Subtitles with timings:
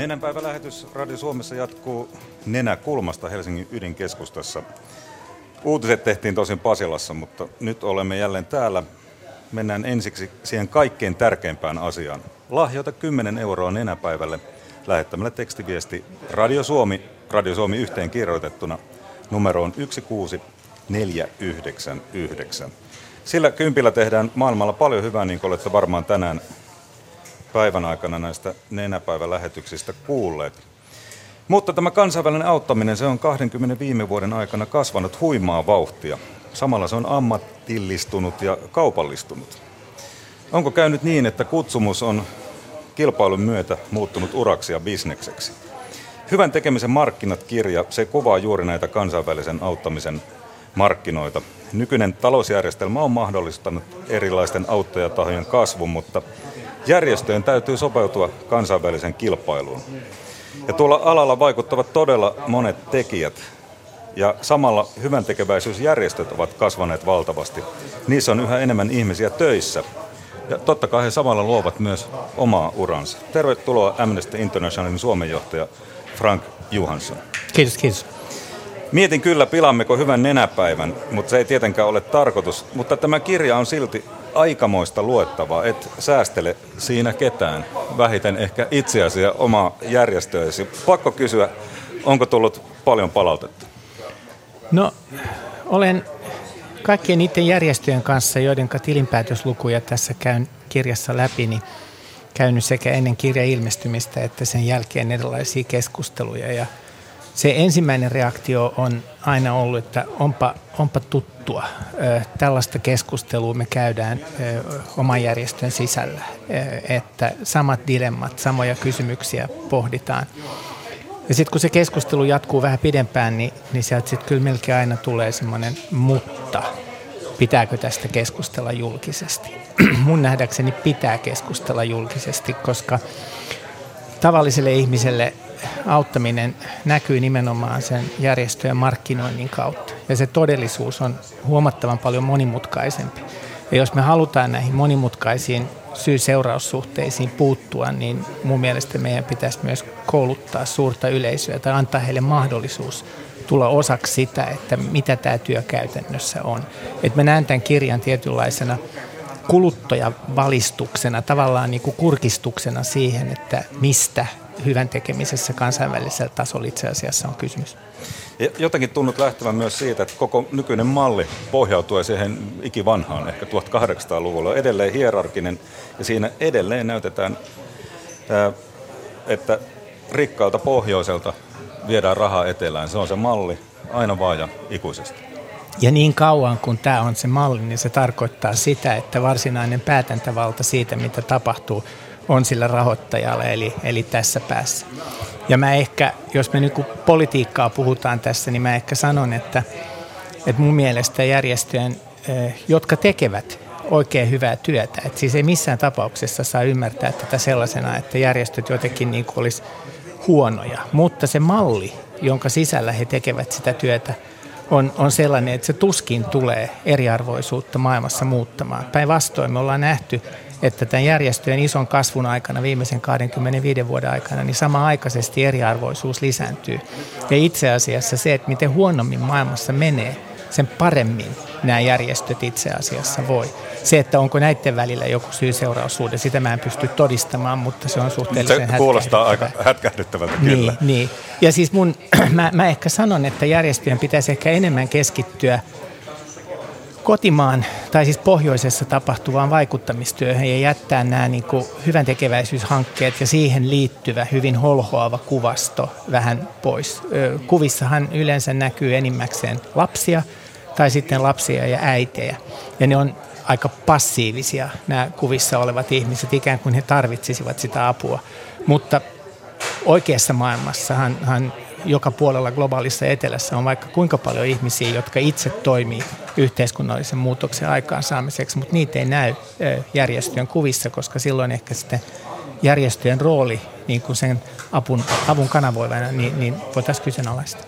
[0.00, 2.08] Nenänpäivä lähetys Radio Suomessa jatkuu
[2.46, 4.62] Nenäkulmasta Helsingin ydinkeskustassa.
[5.64, 8.82] Uutiset tehtiin tosin Pasilassa, mutta nyt olemme jälleen täällä.
[9.52, 12.20] Mennään ensiksi siihen kaikkein tärkeimpään asiaan.
[12.50, 14.40] Lahjoita 10 euroa nenäpäivälle
[14.86, 18.78] lähettämällä tekstiviesti Radio Suomi, Radio Suomi yhteen kirjoitettuna
[19.30, 22.70] numeroon 16499.
[23.24, 26.40] Sillä kympillä tehdään maailmalla paljon hyvää, niin kuin olette varmaan tänään
[27.52, 30.52] päivän aikana näistä nenäpäivälähetyksistä kuulleet.
[31.48, 36.18] Mutta tämä kansainvälinen auttaminen, se on 20 viime vuoden aikana kasvanut huimaa vauhtia.
[36.52, 39.58] Samalla se on ammattillistunut ja kaupallistunut.
[40.52, 42.22] Onko käynyt niin, että kutsumus on
[42.94, 45.52] kilpailun myötä muuttunut uraksi ja bisnekseksi?
[46.30, 50.22] Hyvän tekemisen markkinat kirja, se kuvaa juuri näitä kansainvälisen auttamisen
[50.74, 51.42] markkinoita.
[51.72, 56.22] Nykyinen talousjärjestelmä on mahdollistanut erilaisten auttajatahojen kasvun, mutta
[56.90, 59.80] järjestöjen täytyy sopeutua kansainväliseen kilpailuun.
[60.68, 63.34] Ja tuolla alalla vaikuttavat todella monet tekijät.
[64.16, 67.64] Ja samalla hyvän tekeväisyysjärjestöt ovat kasvaneet valtavasti.
[68.08, 69.84] Niissä on yhä enemmän ihmisiä töissä.
[70.48, 73.18] Ja totta kai he samalla luovat myös omaa uransa.
[73.32, 75.68] Tervetuloa Amnesty Internationalin Suomen johtaja
[76.16, 77.16] Frank Johansson.
[77.52, 78.06] Kiitos, kiitos.
[78.92, 82.66] Mietin kyllä, pilammeko hyvän nenäpäivän, mutta se ei tietenkään ole tarkoitus.
[82.74, 87.64] Mutta tämä kirja on silti aikamoista luettavaa, et säästele siinä ketään,
[87.98, 90.68] vähiten ehkä itseäsi ja omaa järjestöäsi.
[90.86, 91.48] Pakko kysyä,
[92.04, 93.66] onko tullut paljon palautetta?
[94.72, 94.94] No,
[95.66, 96.04] olen
[96.82, 101.62] kaikkien niiden järjestöjen kanssa, joiden tilinpäätöslukuja tässä käyn kirjassa läpi, niin
[102.34, 106.52] käynyt sekä ennen kirjan ilmestymistä että sen jälkeen erilaisia keskusteluja.
[106.52, 106.66] Ja
[107.34, 111.64] se ensimmäinen reaktio on aina ollut, että onpa, onpa tuttua.
[112.38, 114.20] Tällaista keskustelua me käydään
[114.96, 116.22] oman järjestön sisällä,
[116.88, 120.26] että samat dilemmat, samoja kysymyksiä pohditaan.
[121.28, 124.96] Ja sitten kun se keskustelu jatkuu vähän pidempään, niin, niin sieltä sitten kyllä melkein aina
[124.96, 126.62] tulee semmoinen mutta.
[127.38, 129.48] Pitääkö tästä keskustella julkisesti?
[130.04, 132.98] Mun nähdäkseni pitää keskustella julkisesti, koska
[134.20, 135.32] tavalliselle ihmiselle
[135.86, 136.54] auttaminen
[136.84, 139.92] näkyy nimenomaan sen järjestöjen markkinoinnin kautta.
[140.08, 141.14] Ja se todellisuus on
[141.46, 143.20] huomattavan paljon monimutkaisempi.
[143.70, 150.64] Ja jos me halutaan näihin monimutkaisiin syy-seuraussuhteisiin puuttua, niin mun mielestä meidän pitäisi myös kouluttaa
[150.64, 153.04] suurta yleisöä tai antaa heille mahdollisuus
[153.46, 156.62] tulla osaksi sitä, että mitä tämä työ käytännössä on.
[157.02, 158.78] Et mä näen tämän kirjan tietynlaisena
[159.48, 164.26] kuluttajavalistuksena, tavallaan niin kuin kurkistuksena siihen, että mistä
[164.64, 167.76] hyvän tekemisessä kansainvälisellä tasolla itse asiassa on kysymys.
[168.58, 174.56] Jotenkin tunnut lähtevän myös siitä, että koko nykyinen malli pohjautuu siihen ikivanhaan, ehkä 1800-luvulla, on
[174.56, 175.60] edelleen hierarkinen
[175.98, 177.38] ja siinä edelleen näytetään,
[179.26, 179.58] että
[180.12, 181.32] rikkaalta pohjoiselta
[181.86, 182.88] viedään rahaa etelään.
[182.88, 183.58] Se on se malli
[183.92, 185.30] aina vaan ja ikuisesti.
[185.80, 190.62] Ja niin kauan kun tämä on se malli, niin se tarkoittaa sitä, että varsinainen päätäntävalta
[190.62, 191.84] siitä, mitä tapahtuu,
[192.28, 194.86] on sillä rahoittajalla, eli, eli tässä päässä.
[195.48, 196.74] Ja mä ehkä, jos me nyt
[197.06, 199.62] politiikkaa puhutaan tässä, niin mä ehkä sanon, että,
[200.46, 201.96] että mun mielestä järjestöjen,
[202.68, 203.58] jotka tekevät
[203.90, 209.10] oikein hyvää työtä, että siis ei missään tapauksessa saa ymmärtää tätä sellaisena, että järjestöt jotenkin
[209.10, 209.62] niin kuin olisi
[210.26, 211.92] huonoja, mutta se malli,
[212.22, 214.14] jonka sisällä he tekevät sitä työtä,
[214.70, 218.84] on, on sellainen, että se tuskin tulee eriarvoisuutta maailmassa muuttamaan.
[218.84, 220.22] Päinvastoin me ollaan nähty
[220.62, 226.80] että tämän järjestöjen ison kasvun aikana, viimeisen 25 vuoden aikana, niin sama-aikaisesti eriarvoisuus lisääntyy.
[227.30, 230.16] Ja itse asiassa se, että miten huonommin maailmassa menee,
[230.50, 233.54] sen paremmin nämä järjestöt itse asiassa voi.
[233.84, 238.10] Se, että onko näiden välillä joku syy-seuraussuhde, sitä mä en pysty todistamaan, mutta se on
[238.10, 240.72] suhteellisen Se kuulostaa aika hätkähdyttävältä kyllä.
[240.80, 241.10] Niin, niin.
[241.40, 241.94] Ja siis mun,
[242.32, 245.60] mä, mä ehkä sanon, että järjestöjen pitäisi ehkä enemmän keskittyä
[247.04, 253.70] kotimaan tai siis pohjoisessa tapahtuvaan vaikuttamistyöhön ja jättää nämä niin kuin hyvän tekeväisyyshankkeet ja siihen
[253.70, 257.02] liittyvä hyvin holhoava kuvasto vähän pois.
[257.46, 260.22] Kuvissahan yleensä näkyy enimmäkseen lapsia
[260.76, 262.36] tai sitten lapsia ja äitejä
[262.80, 263.14] ja ne on
[263.44, 268.18] aika passiivisia nämä kuvissa olevat ihmiset, ikään kuin he tarvitsisivat sitä apua.
[268.66, 269.00] Mutta
[269.84, 271.52] oikeassa maailmassahan
[271.84, 276.04] joka puolella globaalissa etelässä on vaikka kuinka paljon ihmisiä, jotka itse toimii
[276.36, 279.34] yhteiskunnallisen muutoksen aikaansaamiseksi, mutta niitä ei näy
[279.94, 282.00] järjestöjen kuvissa, koska silloin ehkä sitten
[282.62, 284.42] järjestöjen rooli niin kuin sen
[284.72, 287.64] avun, avun kanavoivana, niin, niin voitaisiin kyseenalaistaa.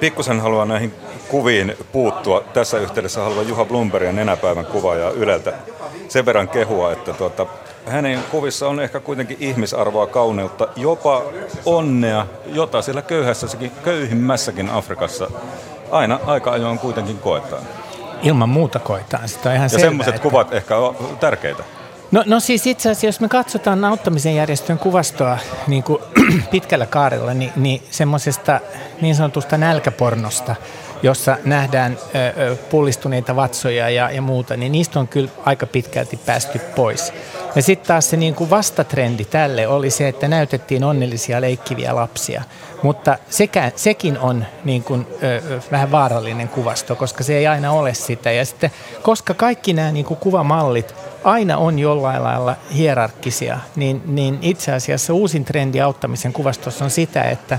[0.00, 0.94] pikkusen haluan näihin
[1.28, 2.44] kuviin puuttua.
[2.54, 5.52] Tässä yhteydessä haluan Juha Blumbergin nenäpäivän kuvaajaa Yleltä
[6.08, 7.46] sen verran kehua, että tuota,
[7.86, 11.22] hänen kuvissa on ehkä kuitenkin ihmisarvoa, kauneutta, jopa
[11.64, 15.30] onnea, jota siellä köyhässäkin, köyhimmässäkin Afrikassa
[15.90, 17.62] aina aika ajoin kuitenkin koetaan.
[18.22, 21.62] Ilman muuta koetaan, sitä on ihan Ja selvää, semmoiset että- kuvat ehkä on tärkeitä.
[22.10, 26.02] No, no siis itse asiassa, jos me katsotaan auttamisen järjestön kuvastoa niin kuin
[26.50, 28.60] pitkällä kaarella, niin, niin semmoisesta
[29.00, 30.54] niin sanotusta nälkäpornosta,
[31.02, 31.98] jossa nähdään
[32.70, 37.12] pullistuneita vatsoja ja, ja muuta, niin niistä on kyllä aika pitkälti päästy pois.
[37.54, 42.42] Ja sitten taas se niin kuin vastatrendi tälle oli se, että näytettiin onnellisia leikkiviä lapsia.
[42.82, 47.94] Mutta sekä, sekin on niin kuin, ö, vähän vaarallinen kuvasto, koska se ei aina ole
[47.94, 48.32] sitä.
[48.32, 48.70] Ja sitten,
[49.02, 50.94] koska kaikki nämä niin kuin kuvamallit
[51.24, 57.22] aina on jollain lailla hierarkkisia, niin, niin itse asiassa uusin trendi auttamisen kuvastossa on sitä,
[57.22, 57.58] että,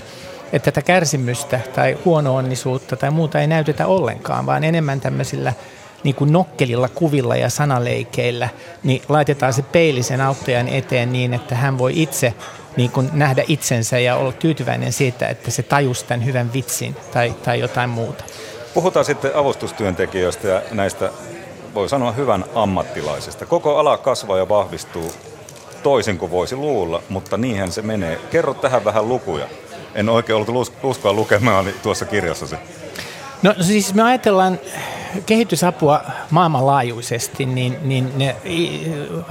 [0.53, 5.53] että tätä kärsimystä tai huono-onnisuutta tai muuta ei näytetä ollenkaan, vaan enemmän tämmöisillä
[6.03, 8.49] niin kuin nokkelilla kuvilla ja sanaleikeillä,
[8.83, 12.33] niin laitetaan se peili sen auttajan eteen niin, että hän voi itse
[12.77, 17.35] niin kuin nähdä itsensä ja olla tyytyväinen siitä, että se tajus tämän hyvän vitsin tai,
[17.43, 18.23] tai jotain muuta.
[18.73, 21.11] Puhutaan sitten avustustyöntekijöistä ja näistä,
[21.73, 23.45] voi sanoa, hyvän ammattilaisista.
[23.45, 25.11] Koko ala kasvaa ja vahvistuu
[25.83, 28.19] toisin kuin voisi luulla, mutta niinhän se menee.
[28.31, 29.47] Kerro tähän vähän lukuja.
[29.95, 32.55] En oikein ollut us- uskoa lukemaan tuossa kirjassasi.
[33.41, 34.59] No siis me ajatellaan
[35.25, 38.35] kehitysapua maailmanlaajuisesti, niin, niin ne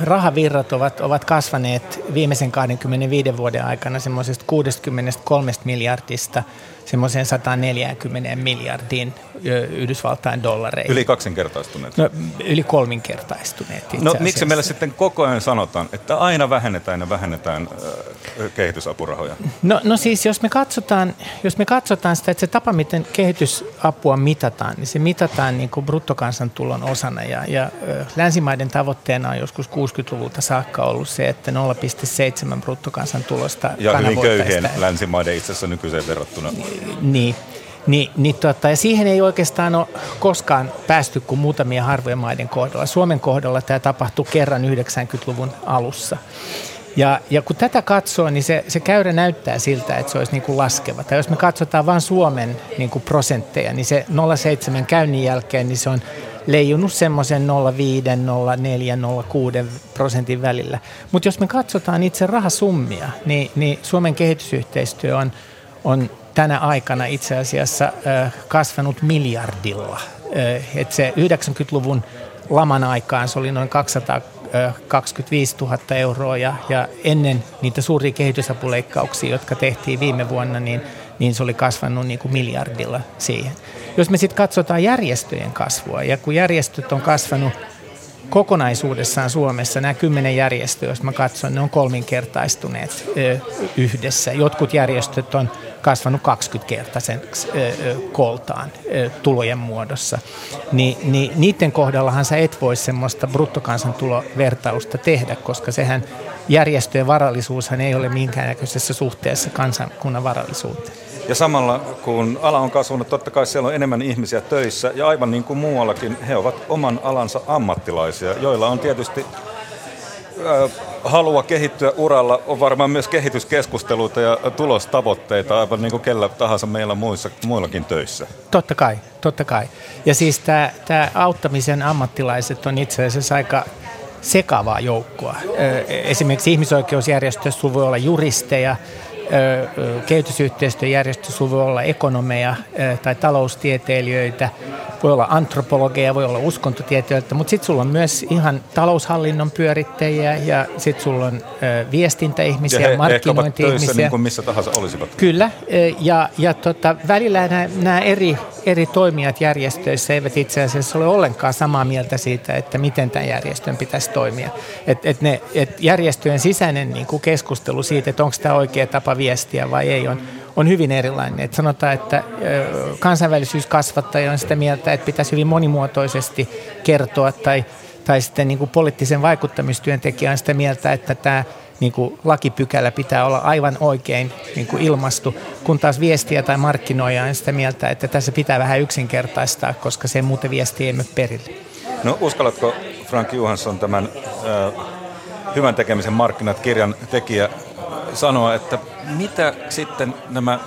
[0.00, 6.42] rahavirrat ovat, ovat kasvaneet viimeisen 25 vuoden aikana semmoisesta 63 miljardista
[6.84, 9.14] semmoiseen 140 miljardiin
[9.70, 10.92] Yhdysvaltain dollareihin.
[10.92, 11.96] Yli kaksinkertaistuneet.
[11.96, 12.10] No,
[12.44, 14.46] yli kolminkertaistuneet itse No miksi asiassa.
[14.46, 17.68] meillä sitten koko ajan sanotaan, että aina vähennetään ja vähennetään
[18.54, 19.36] kehitysapurahoja?
[19.62, 24.16] No, no siis jos me, katsotaan, jos me katsotaan sitä, että se tapa, miten kehitysapua
[24.16, 27.22] mitataan, niin se mitataan niin kuin bruttokansantulon osana.
[27.22, 27.70] Ja, ja
[28.16, 35.36] länsimaiden tavoitteena on joskus 60-luvulta saakka ollut se, että 0,7 bruttokansantulosta Ja hyvin köyhien länsimaiden
[35.36, 36.52] itse asiassa nykyiseen verrattuna.
[37.00, 37.34] Niin,
[37.86, 39.86] niin, niin tota, ja siihen ei oikeastaan ole
[40.20, 42.86] koskaan päästy kuin muutamia harvojen maiden kohdalla.
[42.86, 46.16] Suomen kohdalla tämä tapahtui kerran 90-luvun alussa.
[46.96, 50.42] Ja, ja kun tätä katsoo, niin se, se käyrä näyttää siltä, että se olisi niin
[50.42, 51.04] kuin laskeva.
[51.04, 54.06] Tai jos me katsotaan vain Suomen niin kuin prosentteja, niin se
[54.80, 56.02] 0,7 käynnin jälkeen, niin se on
[56.46, 57.52] leijunut semmoisen 0,5,
[59.58, 60.78] 0,4, 0,6 prosentin välillä.
[61.12, 65.32] Mutta jos me katsotaan itse rahasummia, niin, niin Suomen kehitysyhteistyö on,
[65.84, 67.92] on tänä aikana itse asiassa
[68.48, 70.00] kasvanut miljardilla.
[70.36, 72.02] Ö, Et se 90-luvun
[72.50, 79.54] laman aikaan se oli noin 225 000 euroa ja, ja ennen niitä suuria kehitysapuleikkauksia, jotka
[79.54, 80.80] tehtiin viime vuonna, niin,
[81.18, 83.52] niin se oli kasvanut niin kuin miljardilla siihen.
[83.96, 87.52] Jos me sitten katsotaan järjestöjen kasvua ja kun järjestöt on kasvanut
[88.30, 93.10] kokonaisuudessaan Suomessa nämä kymmenen järjestöä, jos mä katson, ne on kolminkertaistuneet
[93.76, 94.32] yhdessä.
[94.32, 95.50] Jotkut järjestöt on
[95.82, 100.18] kasvanut 20-kertaiseksi ö, ö, kooltaan ö, tulojen muodossa.
[100.72, 106.04] Ni, niin niiden kohdallahan sä et voi semmoista bruttokansantulovertausta tehdä, koska sehän
[106.48, 110.96] järjestöjen varallisuushan ei ole minkäännäköisessä suhteessa kansankunnan varallisuuteen.
[111.28, 115.30] Ja samalla kun ala on kasvanut, totta kai siellä on enemmän ihmisiä töissä ja aivan
[115.30, 119.26] niin kuin muuallakin, he ovat oman alansa ammattilaisia, joilla on tietysti
[121.04, 126.94] halua kehittyä uralla, on varmaan myös kehityskeskusteluita ja tulostavoitteita, aivan niin kuin kellä tahansa meillä
[126.94, 128.26] muissa, muillakin töissä.
[128.50, 129.68] Totta kai, totta kai.
[130.06, 133.64] Ja siis tämä auttamisen ammattilaiset on itse asiassa aika
[134.20, 135.36] sekavaa joukkoa.
[135.88, 138.76] Esimerkiksi ihmisoikeusjärjestössä voi olla juristeja,
[139.32, 142.54] ö, ö, kehitysyhteistyöjärjestössä voi olla ekonomeja
[143.02, 144.48] tai taloustieteilijöitä,
[145.02, 150.66] voi olla antropologeja, voi olla uskontotieteilijöitä, mutta sitten sulla on myös ihan taloushallinnon pyörittäjiä ja
[150.76, 151.40] sitten sulla on
[151.90, 153.94] viestintäihmisiä, Ja markkinointi-ihmisiä.
[153.94, 155.08] niin kuin missä tahansa olisivat.
[155.16, 155.50] Kyllä,
[156.00, 161.52] ja, ja tota, välillä nämä, nämä eri, eri toimijat järjestöissä eivät itse asiassa ole ollenkaan
[161.52, 164.50] samaa mieltä siitä, että miten tämän järjestön pitäisi toimia.
[164.86, 169.16] Et, et ne, et järjestöjen sisäinen niin kuin keskustelu siitä, että onko tämä oikea tapa
[169.16, 170.22] viestiä vai ei, on,
[170.56, 171.40] on hyvin erilainen.
[171.40, 172.24] Et sanotaan, että
[172.98, 176.48] kansainvälisyyskasvattaja on sitä mieltä, että pitäisi hyvin monimuotoisesti
[176.84, 177.64] kertoa tai
[178.04, 181.44] tai sitten niin kuin poliittisen vaikuttamistyöntekijä on sitä mieltä, että tämä
[181.82, 185.34] niin kuin lakipykälä pitää olla aivan oikein niin kuin ilmastu,
[185.64, 190.22] kun taas viestiä tai markkinoija on sitä mieltä, että tässä pitää vähän yksinkertaistaa, koska se
[190.22, 191.50] muuten viesti ei mene perille.
[192.04, 192.74] No uskallatko
[193.06, 194.84] Frank Johansson tämän äh,
[195.56, 197.48] hyvän tekemisen markkinat kirjan tekijä
[198.14, 198.78] sanoa, että
[199.16, 200.58] mitä sitten nämä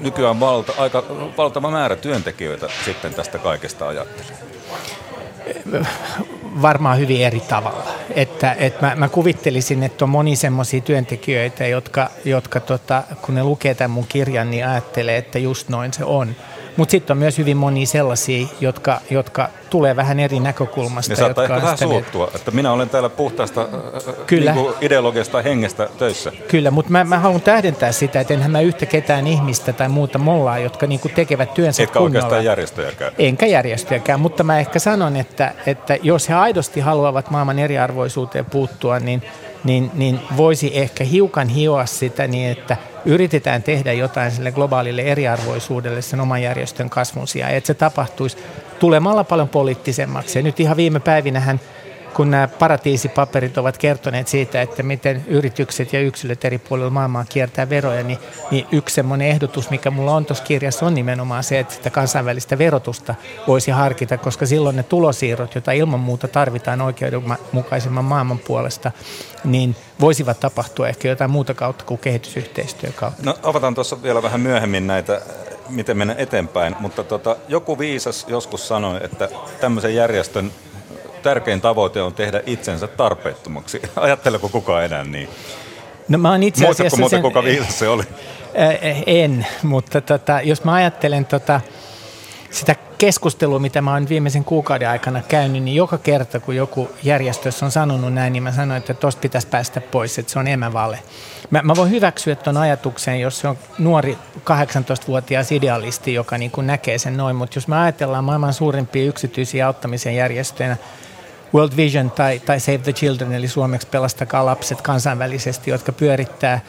[0.00, 1.02] nykyään valta, aika
[1.36, 4.36] valtava määrä työntekijöitä sitten tästä kaikesta ajattelee?
[6.62, 7.86] varmaan hyvin eri tavalla.
[8.14, 13.44] Että, että mä, mä kuvittelisin, että on moni semmoisia työntekijöitä, jotka, jotka tota, kun ne
[13.44, 16.36] lukee tämän mun kirjan, niin ajattelee, että just noin se on.
[16.76, 21.12] Mutta sitten on myös hyvin monia sellaisia, jotka, jotka tulee vähän eri näkökulmasta.
[21.12, 24.54] Ne saattaa ehkä vähän suuttua, että minä olen täällä puhtaasta äh, äh, Kyllä.
[24.54, 26.32] Niin ideologiasta hengestä töissä.
[26.48, 30.18] Kyllä, mutta mä, mä haluan tähdentää sitä, että enhän mä yhtä ketään ihmistä tai muuta
[30.18, 32.16] mollaa, jotka niinku tekevät työnsä Etkä kunnolla.
[32.16, 33.12] oikeastaan järjestöjäkään.
[33.18, 38.98] Enkä järjestöjäkään, mutta mä ehkä sanon, että, että jos he aidosti haluavat maailman eriarvoisuuteen puuttua,
[38.98, 39.22] niin,
[39.66, 46.02] niin, niin voisi ehkä hiukan hioa sitä niin, että– yritetään tehdä jotain sille globaalille eriarvoisuudelle
[46.02, 48.36] sen oman järjestön kasvun sijaan, että se tapahtuisi
[48.78, 50.38] tulemalla paljon poliittisemmaksi.
[50.38, 51.60] Ja nyt ihan viime päivinähän
[52.16, 57.70] kun nämä paratiisipaperit ovat kertoneet siitä, että miten yritykset ja yksilöt eri puolilla maailmaa kiertää
[57.70, 58.18] veroja, niin,
[58.50, 62.58] niin yksi semmoinen ehdotus, mikä mulla on tuossa kirjassa, on nimenomaan se, että sitä kansainvälistä
[62.58, 63.14] verotusta
[63.46, 68.92] voisi harkita, koska silloin ne tulosiirrot, joita ilman muuta tarvitaan oikeudenmukaisemman maailman puolesta,
[69.44, 73.22] niin voisivat tapahtua ehkä jotain muuta kautta kuin kehitysyhteistyön kautta.
[73.22, 75.20] No avataan tuossa vielä vähän myöhemmin näitä
[75.68, 79.28] miten mennä eteenpäin, mutta tota, joku viisas joskus sanoi, että
[79.60, 80.52] tämmöisen järjestön
[81.26, 83.82] tärkein tavoite on tehdä itsensä tarpeettomaksi.
[83.96, 85.28] Ajatteleko kukaan enää niin?
[86.08, 88.02] No mä oon itse asiassa Muistatko sen, kuka viisas se oli?
[89.06, 91.60] En, mutta tota, jos mä ajattelen tota,
[92.50, 97.66] sitä keskustelua, mitä mä oon viimeisen kuukauden aikana käynyt, niin joka kerta, kun joku järjestössä
[97.66, 100.98] on sanonut näin, niin mä sanoin, että tosta pitäisi päästä pois, että se on emävale.
[101.50, 106.66] Mä, mä voin hyväksyä tuon ajatuksen, jos se on nuori 18-vuotias idealisti, joka niin kuin
[106.66, 110.76] näkee sen noin, mutta jos me ajatellaan maailman suurimpia yksityisiä auttamisen järjestöjä,
[111.54, 116.60] World Vision tai, tai Save the Children, eli suomeksi Pelastakaa lapset kansainvälisesti, jotka pyörittää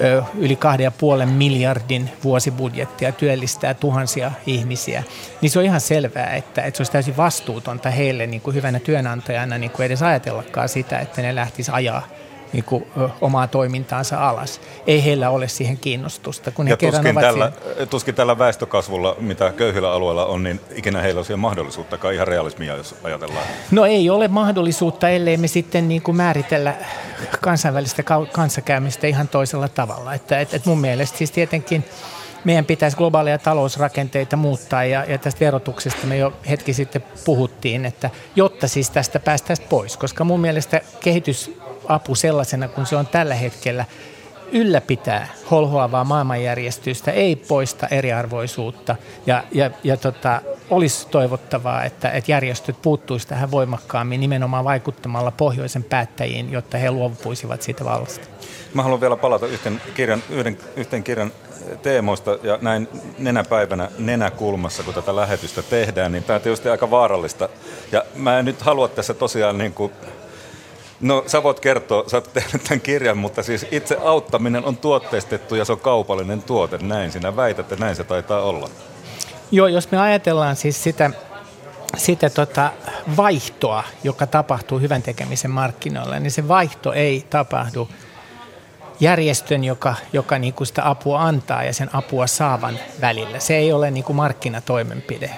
[0.00, 5.02] ö, yli kahden ja puolen miljardin vuosibudjettia työllistää tuhansia ihmisiä,
[5.40, 8.78] niin se on ihan selvää, että, että se olisi täysin vastuutonta heille niin kuin hyvänä
[8.78, 12.08] työnantajana niin kuin edes ajatellakaan sitä, että ne lähtisivät ajaa
[12.52, 12.86] niin kuin,
[13.20, 14.60] omaa toimintaansa alas.
[14.86, 16.50] Ei heillä ole siihen kiinnostusta.
[16.50, 17.88] Kun he ja kerran tuskin, ovat tällä, siihen...
[17.88, 22.76] tuskin tällä väestökasvulla, mitä köyhillä alueilla on, niin ikinä heillä on siihen mahdollisuuttakaan ihan realismia,
[22.76, 23.44] jos ajatellaan.
[23.70, 26.74] No ei ole mahdollisuutta, ellei me sitten niin kuin määritellä
[27.40, 28.02] kansainvälistä
[28.32, 30.14] kanssakäymistä ihan toisella tavalla.
[30.14, 31.84] Että, et, et mun mielestä siis tietenkin
[32.44, 38.10] meidän pitäisi globaaleja talousrakenteita muuttaa ja, ja tästä verotuksesta me jo hetki sitten puhuttiin, että
[38.36, 41.56] jotta siis tästä päästäisiin pois, koska mun mielestä kehitys
[41.90, 43.84] apu sellaisena kuin se on tällä hetkellä
[44.52, 52.82] ylläpitää holhoavaa maailmanjärjestystä, ei poista eriarvoisuutta ja, ja, ja tota, olisi toivottavaa, että, että järjestöt
[52.82, 58.26] puuttuisi tähän voimakkaammin nimenomaan vaikuttamalla pohjoisen päättäjiin, jotta he luovuisivat siitä vallasta.
[58.74, 61.32] Mä haluan vielä palata yhten kirjan, yhden, yhten kirjan
[61.82, 67.48] teemoista ja näin nenäpäivänä nenäkulmassa, kun tätä lähetystä tehdään, niin tämä on tietysti aika vaarallista.
[67.92, 69.92] Ja mä en nyt halua tässä tosiaan niin kuin
[71.00, 75.54] No sä voit kertoa, sä oot tehnyt tämän kirjan, mutta siis itse auttaminen on tuotteistettu
[75.54, 78.68] ja se on kaupallinen tuote, näin sinä väität, että näin se taitaa olla.
[79.50, 81.10] Joo, jos me ajatellaan siis sitä,
[81.96, 82.70] sitä tota
[83.16, 87.88] vaihtoa, joka tapahtuu hyvän tekemisen markkinoilla, niin se vaihto ei tapahdu
[89.00, 93.38] järjestön, joka, joka niin kuin sitä apua antaa ja sen apua saavan välillä.
[93.38, 95.30] Se ei ole niin kuin markkinatoimenpide,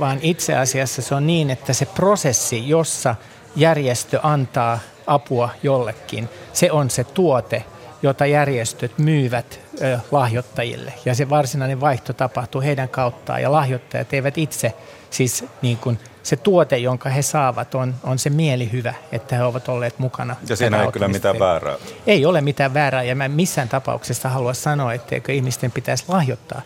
[0.00, 3.14] vaan itse asiassa se on niin, että se prosessi, jossa
[3.56, 6.28] järjestö antaa apua jollekin.
[6.52, 7.64] Se on se tuote,
[8.02, 10.92] jota järjestöt myyvät ö, lahjoittajille.
[11.04, 13.42] Ja se varsinainen vaihto tapahtuu heidän kauttaan.
[13.42, 14.74] Ja lahjoittajat eivät itse,
[15.10, 19.68] siis niin kuin se tuote, jonka he saavat, on, on se mielihyvä, että he ovat
[19.68, 20.36] olleet mukana.
[20.48, 21.76] Ja siinä ei kyllä mitään väärää.
[22.06, 26.62] Ei ole mitään väärää, ja mä missään tapauksessa halua sanoa, etteikö ihmisten pitäisi lahjoittaa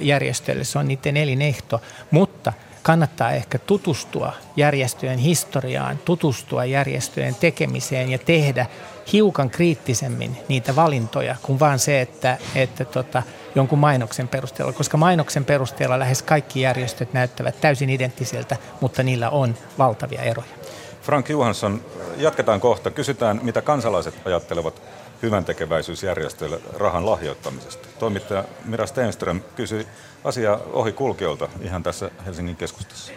[0.00, 0.64] järjestöille.
[0.64, 1.82] Se on niiden elinehto.
[2.10, 2.52] Mutta–
[2.86, 8.66] kannattaa ehkä tutustua järjestöjen historiaan, tutustua järjestöjen tekemiseen ja tehdä
[9.12, 13.22] hiukan kriittisemmin niitä valintoja kuin vaan se, että, että tota,
[13.54, 19.54] jonkun mainoksen perusteella, koska mainoksen perusteella lähes kaikki järjestöt näyttävät täysin identtisiltä, mutta niillä on
[19.78, 20.50] valtavia eroja.
[21.02, 21.84] Frank Johansson,
[22.16, 22.90] jatketaan kohta.
[22.90, 24.82] Kysytään, mitä kansalaiset ajattelevat
[25.22, 27.88] hyvän tekeväisyysjärjestöille rahan lahjoittamisesta.
[27.98, 29.86] Toimittaja Mira Stenström kysyi
[30.24, 33.12] asiaa ohi kulkiolta ihan tässä Helsingin keskustassa.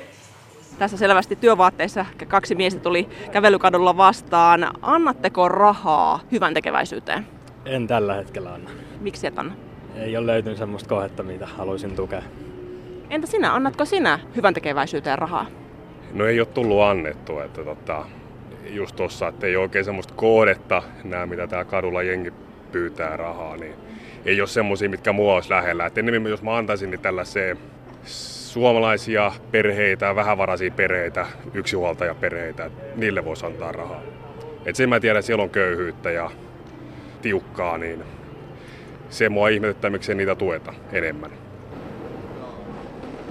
[0.80, 4.72] Tässä selvästi työvaatteissa kaksi miestä tuli kävelykadulla vastaan.
[4.82, 7.28] Annatteko rahaa hyvän tekeväisyyteen?
[7.66, 8.70] En tällä hetkellä anna.
[9.00, 9.54] Miksi et anna?
[9.96, 12.22] Ei ole löytynyt sellaista kohdetta, mitä haluaisin tukea.
[13.10, 15.46] Entä sinä, annatko sinä hyvän tekeväisyyteen rahaa?
[16.14, 18.06] No ei ole tullut annettua, että tota,
[18.76, 22.34] just tossa, että ei ole oikein semmoista kohdetta, nämä mitä tää kadulla jengi
[22.72, 23.74] pyytää rahaa, niin
[24.26, 25.86] ei ole semmoisia, mitkä mua olisi lähellä.
[25.86, 27.58] Et enemmän jos mä antaisin niin tällaiseen
[28.04, 34.02] suomalaisia perheitä, vähävaraisia perheitä, yksinhuoltajaperheitä, niille voisi antaa rahaa.
[34.66, 36.32] Et sen mä tiedän, siellä on köyhyyttä ja
[37.22, 38.04] tiukkaa, niin
[39.10, 41.32] se mua ihmetyttää, miksei niitä tueta enemmän.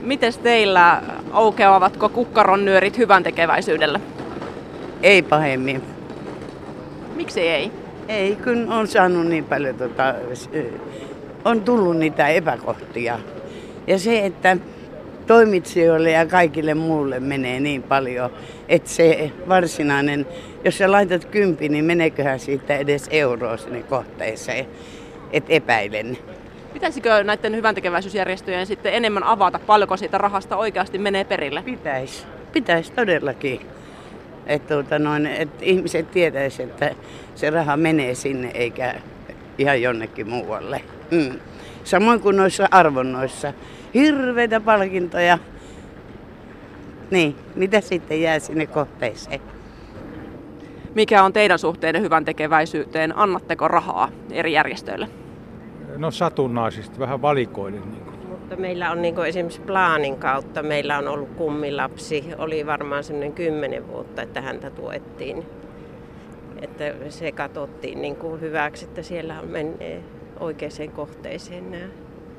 [0.01, 1.03] Mites teillä
[1.33, 4.01] aukeavatko kukkaron nyörit hyvän tekeväisyydellä?
[5.03, 5.83] Ei pahemmin.
[7.17, 7.73] Miksi ei?
[8.09, 10.15] Ei, kun on saanut niin paljon, tota,
[11.45, 13.19] on tullut niitä epäkohtia.
[13.87, 14.57] Ja se, että
[15.27, 18.31] toimitsijoille ja kaikille muulle menee niin paljon,
[18.69, 20.27] että se varsinainen,
[20.65, 24.67] jos sä laitat kympi, niin meneeköhän siitä edes euroa sinne kohteeseen,
[25.33, 26.19] että epäilen.
[26.73, 31.63] Pitäisikö näiden hyväntekeväisyysjärjestöjen sitten enemmän avata, paljonko siitä rahasta oikeasti menee perille?
[31.63, 33.78] Pitäisi, pitäisi todellakin.
[34.49, 36.95] Että tuota noin, et ihmiset tietäisivät, että
[37.35, 38.95] se raha menee sinne eikä
[39.59, 40.81] ihan jonnekin muualle.
[41.11, 41.39] Mm.
[41.85, 43.53] Samoin kuin noissa arvonnoissa.
[43.95, 45.39] Hirveitä palkintoja.
[47.11, 49.41] Niin, mitä sitten jää sinne kohteeseen?
[50.95, 53.19] Mikä on teidän suhteiden hyvän tekeväisyyteen?
[53.19, 55.09] Annatteko rahaa eri järjestöille?
[55.97, 57.81] No satunnaisesti, vähän valikoiden.
[57.81, 58.18] Niin kuin.
[58.49, 63.33] Mutta meillä on niin kuin esimerkiksi plaanin kautta, meillä on ollut kummilapsi, oli varmaan semmoinen
[63.33, 65.47] kymmenen vuotta, että häntä tuettiin.
[66.63, 70.03] Että se katsottiin niin kuin hyväksi, että siellä menee
[70.41, 71.85] oikeaan kohteeseen nämä.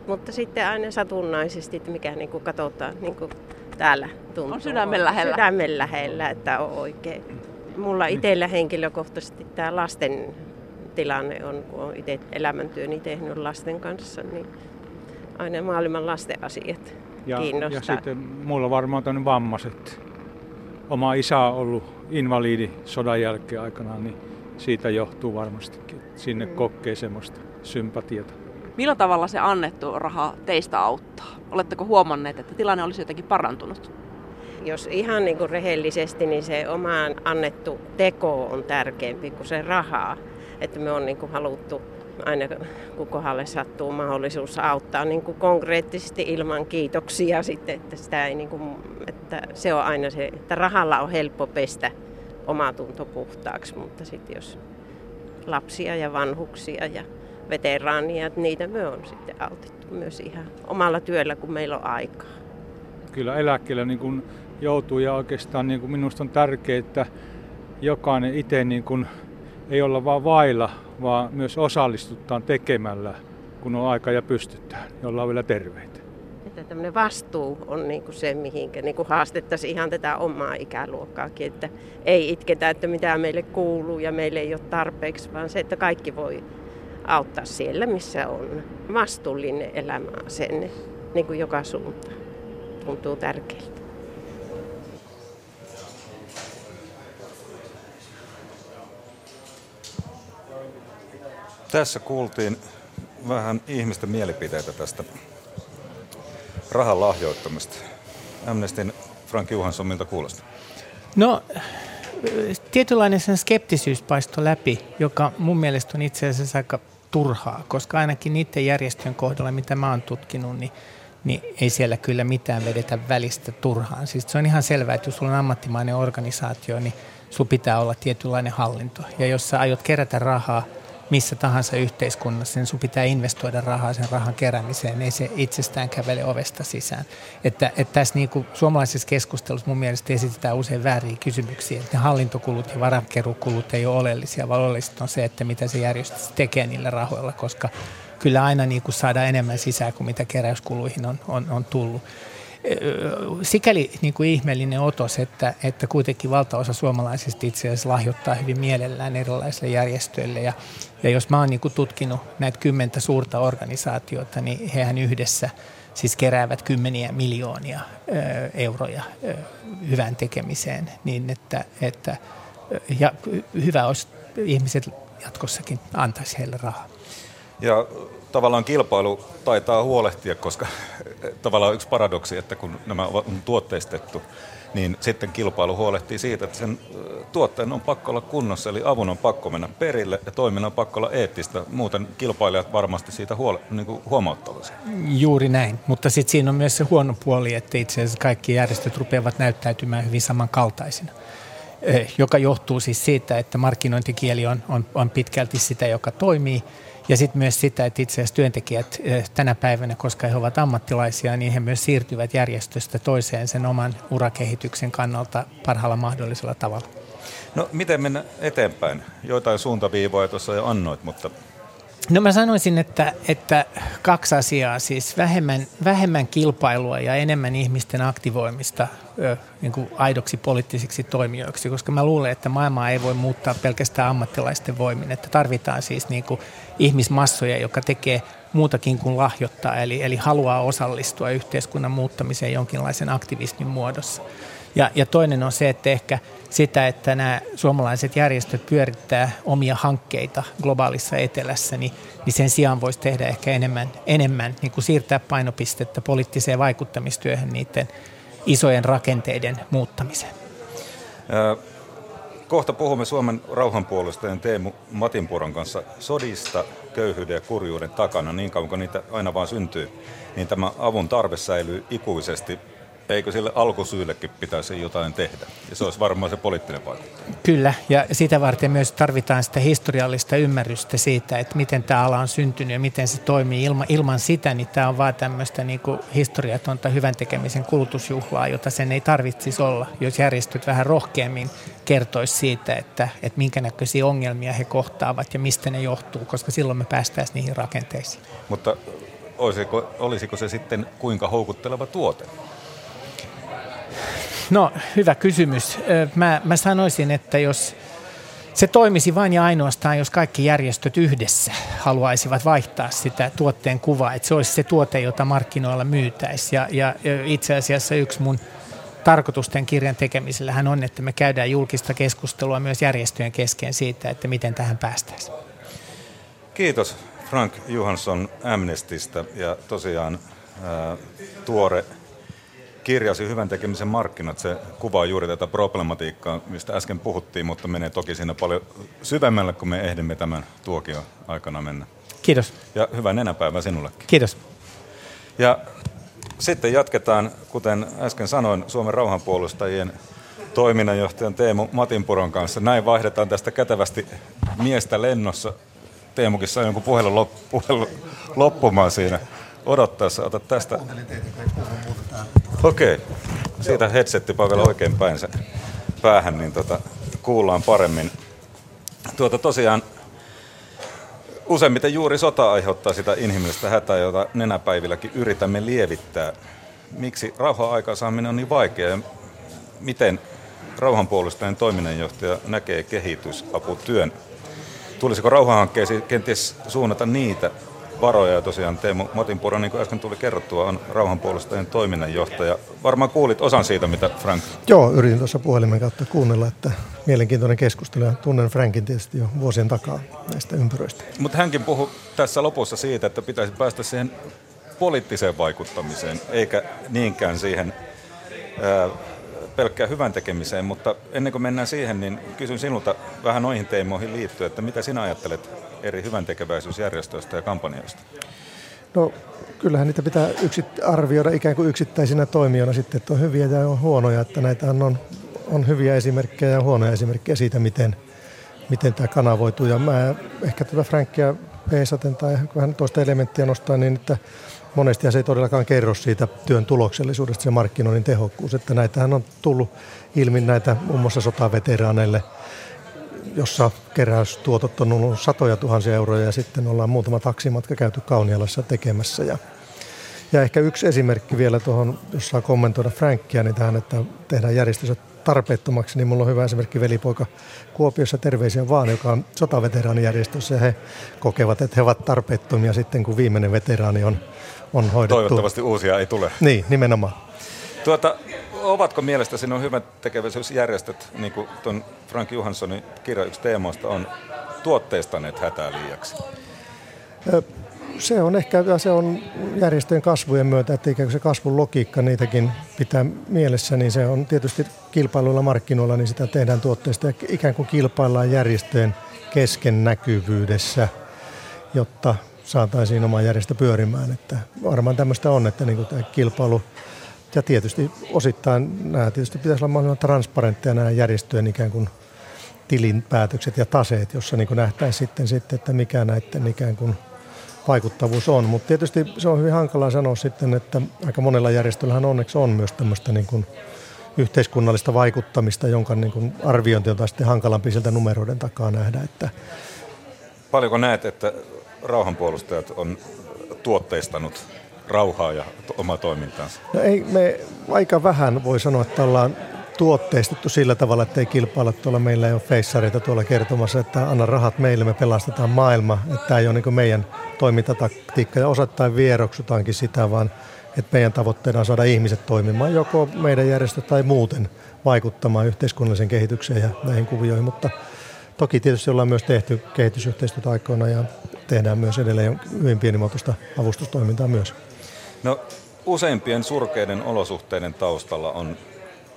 [0.07, 3.31] Mutta sitten aina satunnaisesti, että mikä niin kuin katsotaan niin kuin
[3.77, 4.53] täällä tuntuu.
[4.53, 5.35] On sydämen lähellä.
[5.35, 7.23] Sydämen lähellä, että on oikein.
[7.77, 10.25] Mulla itsellä henkilökohtaisesti tämä lasten
[10.95, 14.47] tilanne on, kun olen itse elämäntyöni tehnyt lasten kanssa, niin
[15.39, 17.95] aina maailman lasten asiat ja, kiinnostaa.
[17.95, 20.01] Ja sitten mulla varmaan tämmöinen vammaiset.
[20.89, 24.17] Oma isä on ollut invalidi sodan jälkeen aikanaan, niin
[24.57, 26.55] siitä johtuu varmastikin, sinne mm.
[26.55, 28.33] kokee semmoista sympatiata.
[28.77, 31.35] Millä tavalla se annettu raha teistä auttaa?
[31.51, 33.91] Oletteko huomanneet, että tilanne olisi jotenkin parantunut?
[34.65, 40.17] Jos ihan niin kuin rehellisesti, niin se omaan annettu teko on tärkeämpi kuin se rahaa.
[40.61, 41.81] Että me on niin kuin haluttu
[42.25, 42.45] aina
[42.97, 48.49] kun kohdalle sattuu mahdollisuus auttaa niin kuin konkreettisesti ilman kiitoksia sitten, että, sitä ei niin
[48.49, 48.75] kuin,
[49.07, 51.91] että se on aina se, että rahalla on helppo pestä
[52.47, 54.59] oma tunto puhtaaksi, mutta sitten jos
[55.47, 57.03] lapsia ja vanhuksia ja
[57.49, 62.29] veteraania, että niitä me on sitten autettu myös ihan omalla työllä, kun meillä on aikaa.
[63.11, 64.23] Kyllä eläkkeellä niin kuin
[64.61, 67.05] joutuu ja oikeastaan niin kuin minusta on tärkeää, että
[67.81, 69.07] jokainen itse niin kuin
[69.69, 70.69] ei olla vain vailla,
[71.01, 73.15] vaan myös osallistutaan tekemällä,
[73.61, 75.99] kun on aika ja pystytään, jolla on vielä terveitä.
[76.45, 81.69] Että tämmöinen vastuu on niin kuin se, mihinkä niin haastettaisiin ihan tätä omaa ikäluokkaakin, että
[82.05, 86.15] ei itketä, että mitä meille kuuluu ja meille ei ole tarpeeksi, vaan se, että kaikki
[86.15, 86.43] voi
[87.07, 88.63] auttaa siellä, missä on.
[88.93, 90.69] Vastuullinen elämäasenne
[91.13, 92.15] niin kuin joka suuntaan
[92.85, 93.78] tuntuu tärkeältä.
[101.71, 102.57] Tässä kuultiin
[103.27, 105.03] vähän ihmisten mielipiteitä tästä
[106.71, 107.75] rahan lahjoittamista.
[108.47, 108.93] Amnestin
[109.27, 110.45] Frank Johansson, miltä kuulostaa?
[111.15, 111.43] No,
[112.71, 116.79] tietynlainen sen skeptisyys paistoi läpi, joka mun mielestä on itse asiassa aika
[117.11, 120.71] turhaa, koska ainakin niiden järjestöjen kohdalla, mitä mä oon tutkinut, niin,
[121.23, 124.07] niin ei siellä kyllä mitään vedetä välistä turhaan.
[124.07, 126.93] Siis se on ihan selvää, että jos sulla on ammattimainen organisaatio, niin
[127.29, 129.01] sulla pitää olla tietynlainen hallinto.
[129.19, 130.63] Ja jos sä aiot kerätä rahaa–
[131.09, 136.25] missä tahansa yhteiskunnassa, niin sun pitää investoida rahaa sen rahan keräämiseen, ei se itsestään kävele
[136.25, 137.05] ovesta sisään.
[137.43, 142.03] Että, että tässä niin kuin suomalaisessa keskustelussa mun mielestä esitetään usein vääriä kysymyksiä, että ne
[142.03, 146.67] hallintokulut ja varankerukulut ei ole oleellisia, vaan oleellista on se, että mitä se järjestö tekee
[146.67, 147.69] niillä rahoilla, koska
[148.19, 152.01] kyllä aina niin kuin saadaan enemmän sisään kuin mitä keräyskuluihin on, on, on tullut
[153.41, 159.15] sikäli niin kuin ihmeellinen otos, että, että kuitenkin valtaosa suomalaisista itse asiassa lahjoittaa hyvin mielellään
[159.15, 160.41] erilaisille järjestöille.
[160.41, 160.53] Ja,
[161.03, 165.49] ja jos mä oon niin kuin tutkinut näitä kymmentä suurta organisaatiota, niin hehän yhdessä
[165.93, 168.13] siis keräävät kymmeniä miljoonia ö,
[168.53, 169.35] euroja ö,
[169.89, 172.17] hyvän tekemiseen, niin että, että
[172.99, 173.11] ja
[173.65, 174.89] hyvä olisi ihmiset
[175.25, 176.87] jatkossakin antaisi heille rahaa.
[177.61, 177.87] Ja
[178.31, 180.67] tavallaan kilpailu taitaa huolehtia, koska
[181.41, 184.21] tavallaan yksi paradoksi, että kun nämä on tuotteistettu,
[184.73, 186.79] niin sitten kilpailu huolehtii siitä, että sen
[187.31, 190.99] tuotteen on pakko olla kunnossa, eli avun on pakko mennä perille ja toiminnan on pakko
[190.99, 191.63] olla eettistä.
[191.67, 194.73] Muuten kilpailijat varmasti siitä huole, niin kuin huomauttavat.
[195.07, 198.97] Juuri näin, mutta sitten siinä on myös se huono puoli, että itse asiassa kaikki järjestöt
[198.97, 201.11] rupeavat näyttäytymään hyvin samankaltaisina.
[202.17, 206.63] joka johtuu siis siitä, että markkinointikieli on, on, on pitkälti sitä, joka toimii.
[207.09, 209.01] Ja sitten myös sitä, että itse asiassa työntekijät
[209.33, 214.91] tänä päivänä, koska he ovat ammattilaisia, niin he myös siirtyvät järjestöstä toiseen sen oman urakehityksen
[214.91, 216.87] kannalta parhaalla mahdollisella tavalla.
[217.55, 219.03] No miten mennä eteenpäin?
[219.23, 221.29] Joitain suuntaviivoja tuossa jo annoit, mutta
[222.09, 223.65] No mä sanoisin, että, että
[224.01, 228.87] kaksi asiaa, siis vähemmän, vähemmän kilpailua ja enemmän ihmisten aktivoimista
[229.19, 234.09] ö, niin kuin aidoksi poliittisiksi toimijoiksi, koska mä luulen, että maailmaa ei voi muuttaa pelkästään
[234.09, 236.39] ammattilaisten voimin, että tarvitaan siis niin kuin
[236.79, 238.21] ihmismassoja, joka tekee
[238.53, 244.21] muutakin kuin lahjoittaa, eli, eli haluaa osallistua yhteiskunnan muuttamiseen jonkinlaisen aktivismin muodossa.
[244.75, 250.43] Ja, ja toinen on se, että ehkä sitä, että nämä suomalaiset järjestöt pyörittää omia hankkeita
[250.61, 251.91] globaalissa etelässä, niin,
[252.25, 257.87] niin sen sijaan voisi tehdä ehkä enemmän, enemmän niin kuin siirtää painopistettä poliittiseen vaikuttamistyöhön niiden
[258.45, 260.33] isojen rakenteiden muuttamiseen.
[262.47, 268.79] Kohta puhumme Suomen rauhanpuolustajien Teemu Matinpuron kanssa sodista, köyhyyden ja kurjuuden takana, niin kauan kuin
[268.79, 269.89] niitä aina vaan syntyy,
[270.35, 272.59] niin tämä avun tarve säilyy ikuisesti
[273.09, 275.45] eikö sille alkusyyllekin pitäisi jotain tehdä?
[275.69, 277.39] Ja se olisi varmaan se poliittinen vaikuttaminen.
[277.43, 282.27] Kyllä, ja sitä varten myös tarvitaan sitä historiallista ymmärrystä siitä, että miten tämä ala on
[282.27, 283.63] syntynyt ja miten se toimii.
[283.63, 288.69] Ilma, ilman sitä, niin tämä on vaan tämmöistä niin kuin historiatonta hyvän tekemisen kulutusjuhlaa, jota
[288.69, 291.49] sen ei tarvitsisi olla, jos järjestöt vähän rohkeammin
[291.85, 296.77] kertoisi siitä, että, että minkä näköisiä ongelmia he kohtaavat ja mistä ne johtuu, koska silloin
[296.77, 298.23] me päästäisiin niihin rakenteisiin.
[298.49, 298.77] Mutta
[299.37, 302.25] olisiko, olisiko se sitten kuinka houkutteleva tuote?
[304.49, 305.79] No, hyvä kysymys.
[306.15, 307.75] Mä, mä sanoisin, että jos
[308.53, 314.27] se toimisi vain ja ainoastaan, jos kaikki järjestöt yhdessä haluaisivat vaihtaa sitä tuotteen kuvaa, että
[314.27, 316.55] se olisi se tuote, jota markkinoilla myytäisi.
[316.55, 318.39] Ja, ja itse asiassa yksi mun
[319.03, 324.53] tarkoitusten kirjan tekemisellähän on, että me käydään julkista keskustelua myös järjestöjen kesken siitä, että miten
[324.53, 325.37] tähän päästäisiin.
[326.53, 326.95] Kiitos
[327.29, 330.19] Frank Johansson Amnestista ja tosiaan
[330.63, 330.97] ää,
[331.45, 331.85] tuore
[332.83, 338.15] kirjasi Hyvän tekemisen markkinat, se kuvaa juuri tätä problematiikkaa, mistä äsken puhuttiin, mutta menee toki
[338.15, 338.61] siinä paljon
[339.01, 341.85] syvemmälle, kun me ehdimme tämän tuokion aikana mennä.
[342.21, 342.53] Kiitos.
[342.75, 344.07] Ja hyvää nenäpäivää sinullekin.
[344.07, 344.37] Kiitos.
[345.37, 345.59] Ja
[346.39, 349.93] sitten jatketaan, kuten äsken sanoin, Suomen rauhanpuolustajien
[350.53, 352.59] toiminnanjohtajan Teemu Matinpuron kanssa.
[352.59, 354.05] Näin vaihdetaan tästä kätevästi
[354.63, 355.53] miestä lennossa.
[356.15, 357.87] Teemukin saa jonkun puhelun, loppu, puhelun
[358.35, 359.19] loppumaan siinä
[359.69, 360.25] odottaessa.
[360.25, 360.79] Ota tästä.
[362.63, 363.05] Okei, okay.
[363.61, 365.29] siitä headsettipä vielä oikein päin sen
[366.01, 366.79] päähän, niin tota,
[367.21, 368.11] kuullaan paremmin.
[369.17, 369.83] Tuota tosiaan
[371.45, 376.33] useimmiten juuri sota aiheuttaa sitä inhimillistä hätää, jota nenäpäivilläkin yritämme lievittää.
[376.91, 378.99] Miksi rauhan aikaansaaminen on niin vaikeaa
[379.79, 380.19] miten
[380.79, 384.13] rauhanpuolustajien toiminnanjohtaja näkee kehitysaputyön?
[384.99, 387.51] Tulisiko rauhanhankkeisiin kenties suunnata niitä,
[388.01, 388.33] varoja.
[388.33, 392.57] Ja tosiaan Teemu Matinpuro, niin kuin äsken tuli kerrottua, on rauhanpuolustajien toiminnanjohtaja.
[392.83, 394.43] Varmaan kuulit osan siitä, mitä Frank...
[394.67, 396.71] Joo, yritin tuossa puhelimen kautta kuunnella, että
[397.05, 398.05] mielenkiintoinen keskustelu.
[398.05, 399.99] Ja tunnen Frankin tietysti jo vuosien takaa
[400.33, 401.03] näistä ympyröistä.
[401.19, 404.11] Mutta hänkin puhui tässä lopussa siitä, että pitäisi päästä siihen
[404.79, 407.73] poliittiseen vaikuttamiseen, eikä niinkään siihen
[408.61, 408.89] ää,
[409.55, 414.47] pelkkään hyvän tekemiseen, mutta ennen kuin mennään siihen, niin kysyn sinulta vähän noihin teemoihin liittyen,
[414.47, 415.49] että mitä sinä ajattelet
[415.83, 417.99] eri hyvän tekeväisyysjärjestöistä ja kampanjoista?
[418.95, 419.13] No
[419.59, 423.81] kyllähän niitä pitää yksit arvioida ikään kuin yksittäisinä toimijoina sitten, että on hyviä ja on
[423.81, 424.97] huonoja, että näitä on,
[425.47, 427.95] on hyviä esimerkkejä ja huonoja esimerkkejä siitä, miten,
[428.69, 429.65] miten tämä kanavoituu.
[429.65, 431.35] Ja mä ehkä tätä Frankia
[431.69, 434.17] peisaten tai vähän toista elementtiä nostaa niin, että
[434.75, 438.53] monesti se ei todellakaan kerro siitä työn tuloksellisuudesta se markkinoinnin tehokkuus.
[438.53, 439.69] Että näitähän on tullut
[440.15, 442.23] ilmi näitä muun muassa sotaveteraaneille,
[443.35, 449.23] jossa keräystuotot on ollut satoja tuhansia euroja ja sitten ollaan muutama taksimatka käyty Kaunialassa tekemässä.
[449.23, 449.37] Ja,
[450.31, 454.95] ja ehkä yksi esimerkki vielä tuohon, jos saa kommentoida Frankia, niin tähän, että tehdään järjestössä
[455.23, 457.25] tarpeettomaksi, niin mulla on hyvä esimerkki velipoika
[457.73, 460.75] Kuopiossa terveisiä vaan, joka on sotaveteraanijärjestössä ja he
[461.19, 464.17] kokevat, että he ovat tarpeettomia sitten, kun viimeinen veteraani on
[464.73, 465.15] on hoidettu.
[465.15, 466.31] Toivottavasti uusia ei tule.
[466.39, 467.13] Niin, nimenomaan.
[467.83, 468.15] Tuota,
[468.53, 474.07] ovatko mielestäsi nuo hyvät tekeväisyysjärjestöt, niin kuin tuon Frank Johanssonin kirja yksi teemoista on,
[474.63, 476.15] tuotteistaneet hätää liiaksi?
[477.99, 479.19] Se on ehkä se on
[479.55, 484.25] järjestöjen kasvujen myötä, että ikään kuin se kasvun logiikka niitäkin pitää mielessä, niin se on
[484.25, 488.95] tietysti kilpailuilla markkinoilla, niin sitä tehdään tuotteista ja ikään kuin kilpaillaan järjestöjen
[489.33, 490.87] kesken näkyvyydessä,
[491.73, 492.15] jotta
[492.49, 494.11] saataisiin oma järjestö pyörimään.
[494.11, 496.61] Että varmaan tämmöistä on, että niin tämä kilpailu
[497.35, 501.89] ja tietysti osittain nämä tietysti pitäisi olla mahdollisimman transparentteja nämä järjestöjen ikään kuin
[502.67, 506.95] tilinpäätökset ja taseet, jossa niin nähtäisiin sitten, sitten, että mikä näiden ikään kuin
[507.67, 508.43] vaikuttavuus on.
[508.43, 512.71] Mutta tietysti se on hyvin hankalaa sanoa sitten, että aika monella järjestöllähän onneksi on myös
[512.71, 513.45] tämmöistä niin kuin
[514.17, 519.01] yhteiskunnallista vaikuttamista, jonka niin kuin arviointi on taas sitten hankalampi sieltä numeroiden takaa nähdä.
[519.03, 519.29] Että
[520.51, 521.33] Paljonko näet, että
[521.83, 522.97] rauhanpuolustajat on
[523.63, 524.45] tuotteistanut
[524.87, 525.43] rauhaa ja
[525.77, 526.59] omaa toimintaansa?
[526.73, 527.39] No ei, me
[527.71, 529.35] aika vähän voi sanoa, että ollaan
[529.77, 531.99] tuotteistettu sillä tavalla, että ei kilpailla tuolla.
[531.99, 535.97] Meillä ei ole feissareita tuolla kertomassa, että anna rahat meille, me pelastetaan maailma.
[536.13, 537.05] Että tämä ei ole niin meidän
[537.37, 540.31] toimintataktiikka ja osattain vieroksutaankin sitä, vaan
[540.77, 544.49] että meidän tavoitteena on saada ihmiset toimimaan joko meidän järjestö tai muuten
[544.85, 547.45] vaikuttamaan yhteiskunnallisen kehitykseen ja näihin kuvioihin.
[547.45, 547.69] Mutta
[548.39, 551.03] toki tietysti ollaan myös tehty kehitysyhteistyötä aikoina ja
[551.47, 554.53] tehdään myös edelleen hyvin pienimuotoista avustustoimintaa myös.
[555.23, 555.39] No
[555.85, 558.57] useimpien surkeiden olosuhteiden taustalla on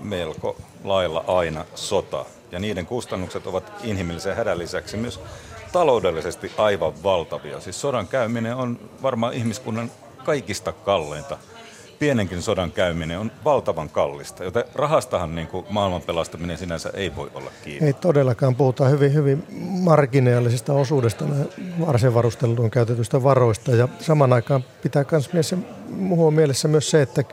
[0.00, 2.24] melko lailla aina sota.
[2.52, 5.20] Ja niiden kustannukset ovat inhimillisen hädän lisäksi myös
[5.72, 7.60] taloudellisesti aivan valtavia.
[7.60, 9.90] Siis sodan käyminen on varmaan ihmiskunnan
[10.24, 11.38] kaikista kalleinta
[12.02, 17.30] pienenkin sodan käyminen on valtavan kallista, joten rahastahan niin kuin maailman pelastaminen sinänsä ei voi
[17.34, 17.86] olla kiinni.
[17.86, 21.24] Ei todellakaan, puhutaan hyvin, hyvin marginaalisesta osuudesta
[21.86, 25.54] varsevarusteluun käytetyistä varoista ja saman aikaan pitää myös
[26.30, 27.24] mielessä myös se, että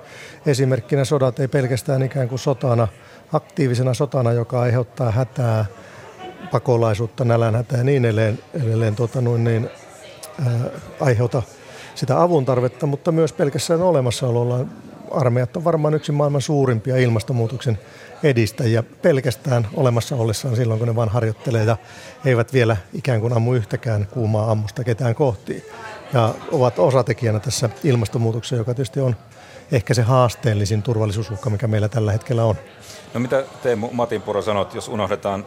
[0.46, 2.88] esimerkkinä sodat ei pelkästään ikään kuin sotana,
[3.34, 5.66] aktiivisena sotana, joka aiheuttaa hätää,
[6.52, 9.70] pakolaisuutta, nälänhätää ja niin edelleen, edelleen tuota, noin, niin,
[10.46, 10.60] ää,
[11.00, 11.44] aiheuta
[12.00, 14.66] sitä avun tarvetta, mutta myös pelkästään olemassaololla
[15.12, 17.80] armeijat on varmaan yksi maailman suurimpia ilmastonmuutoksen
[18.24, 21.78] edistäjiä pelkästään olemassa ollessaan silloin, kun ne vaan harjoittelee ja
[22.26, 25.66] eivät vielä ikään kuin ammu yhtäkään kuumaa ammusta ketään kohti.
[26.14, 29.16] Ja ovat osatekijänä tässä ilmastonmuutoksessa, joka tietysti on
[29.72, 32.56] ehkä se haasteellisin turvallisuusuhka, mikä meillä tällä hetkellä on.
[33.14, 35.46] No mitä te Matin Puro sanot, jos unohdetaan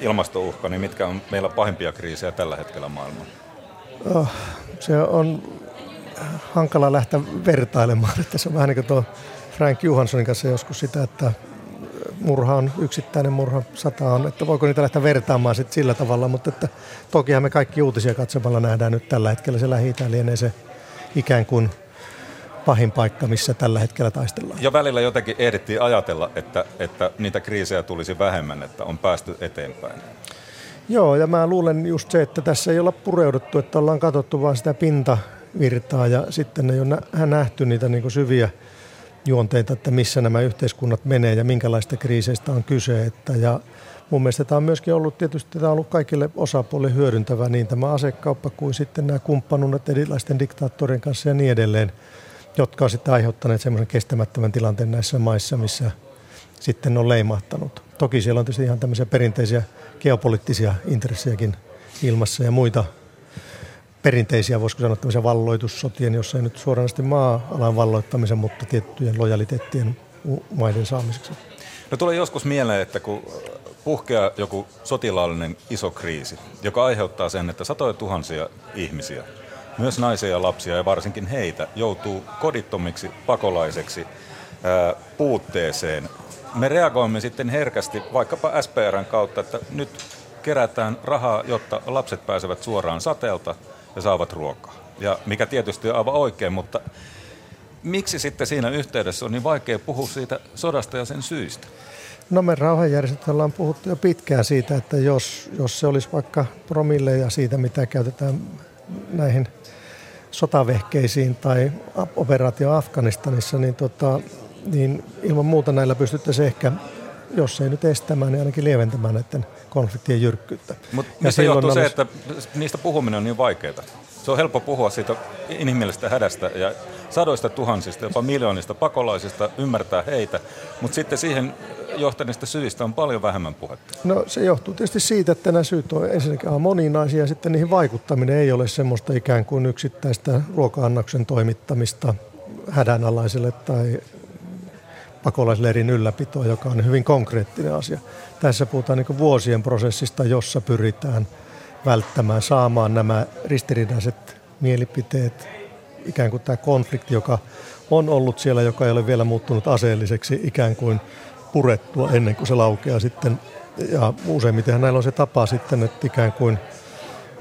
[0.00, 3.49] ilmastouhka, niin mitkä on meillä pahimpia kriisejä tällä hetkellä maailmalla?
[4.04, 4.28] Oh,
[4.80, 5.42] se on
[6.54, 8.20] hankala lähteä vertailemaan.
[8.20, 9.04] Että se on vähän niin kuin tuo
[9.58, 11.32] Frank Johanssonin kanssa joskus sitä, että
[12.20, 16.50] murha on yksittäinen murha, sata on, että voiko niitä lähteä vertaamaan sitten sillä tavalla, mutta
[16.50, 16.68] että
[17.10, 20.52] tokihan me kaikki uutisia katsomalla nähdään nyt tällä hetkellä se lähi lienee se
[21.16, 21.70] ikään kuin
[22.66, 24.62] pahin paikka, missä tällä hetkellä taistellaan.
[24.62, 30.00] Ja välillä jotenkin ehdittiin ajatella, että, että niitä kriisejä tulisi vähemmän, että on päästy eteenpäin.
[30.90, 34.56] Joo, ja mä luulen just se, että tässä ei olla pureuduttu, että ollaan katsottu vain
[34.56, 38.50] sitä pintavirtaa ja sitten ei ole nähty niitä niin kuin syviä
[39.26, 43.06] juonteita, että missä nämä yhteiskunnat menee ja minkälaista kriiseistä on kyse.
[43.06, 43.60] Että, ja
[44.10, 47.92] mun mielestä tämä on myöskin ollut tietysti tämä on ollut kaikille osapuolille hyödyntävä niin tämä
[47.92, 51.92] asekauppa kuin sitten nämä kumppanuudet erilaisten diktaattorien kanssa ja niin edelleen,
[52.56, 55.90] jotka on sitten aiheuttaneet semmoisen kestämättömän tilanteen näissä maissa, missä
[56.60, 57.82] sitten on leimahtanut.
[57.98, 59.62] Toki siellä on tietysti ihan tämmöisiä perinteisiä
[60.00, 61.56] geopoliittisia intressejäkin
[62.02, 62.84] ilmassa ja muita
[64.02, 69.96] perinteisiä, voisiko sanoa tämmöisiä valloitussotien, jossa ei nyt suoranaisesti maa-alan valloittamisen, mutta tiettyjen lojaliteettien
[70.54, 71.32] maiden saamiseksi.
[71.90, 73.22] No tulee joskus mieleen, että kun
[73.84, 79.24] puhkeaa joku sotilaallinen iso kriisi, joka aiheuttaa sen, että satoja tuhansia ihmisiä,
[79.78, 84.06] myös naisia ja lapsia ja varsinkin heitä, joutuu kodittomiksi, pakolaiseksi,
[85.16, 86.08] puutteeseen,
[86.54, 89.88] me reagoimme sitten herkästi vaikkapa SPRn kautta, että nyt
[90.42, 93.54] kerätään rahaa, jotta lapset pääsevät suoraan sateelta
[93.96, 94.74] ja saavat ruokaa.
[95.00, 96.80] Ja mikä tietysti on aivan oikein, mutta
[97.82, 101.66] miksi sitten siinä yhteydessä on niin vaikea puhua siitä sodasta ja sen syistä?
[102.30, 107.16] No me rauhanjärjestöt ollaan puhuttu jo pitkään siitä, että jos, jos se olisi vaikka promille
[107.16, 108.40] ja siitä, mitä käytetään
[109.12, 109.48] näihin
[110.30, 111.72] sotavehkeisiin tai
[112.16, 114.20] operaatio Afganistanissa, niin tota,
[114.66, 116.72] niin ilman muuta näillä pystyttäisiin ehkä,
[117.34, 120.74] jos ei nyt estämään, niin ainakin lieventämään näiden konfliktien jyrkkyyttä.
[120.92, 122.06] Mutta mistä johtuu se, että
[122.54, 123.74] niistä puhuminen on niin vaikeaa?
[124.22, 125.16] Se on helppo puhua siitä
[125.48, 126.72] inhimillisestä hädästä ja
[127.10, 130.40] sadoista tuhansista, jopa miljoonista pakolaisista, ymmärtää heitä,
[130.80, 131.54] mutta sitten siihen
[131.96, 133.98] johtaneista syistä on paljon vähemmän puhetta.
[134.04, 138.36] No se johtuu tietysti siitä, että nämä syyt on ensinnäkin moninaisia ja sitten niihin vaikuttaminen
[138.36, 142.14] ei ole semmoista ikään kuin yksittäistä ruoka-annoksen toimittamista
[142.70, 144.00] hädänalaiselle tai
[145.22, 147.98] pakolaisleirin ylläpitoa, joka on hyvin konkreettinen asia.
[148.40, 151.26] Tässä puhutaan niin vuosien prosessista, jossa pyritään
[151.86, 155.48] välttämään, saamaan nämä ristiriidaiset mielipiteet,
[156.06, 157.38] ikään kuin tämä konflikti, joka
[157.90, 161.00] on ollut siellä, joka ei ole vielä muuttunut aseelliseksi, ikään kuin
[161.52, 163.40] purettua ennen kuin se laukeaa sitten.
[163.92, 166.58] Ja useimmiten näillä on se tapa sitten, että ikään kuin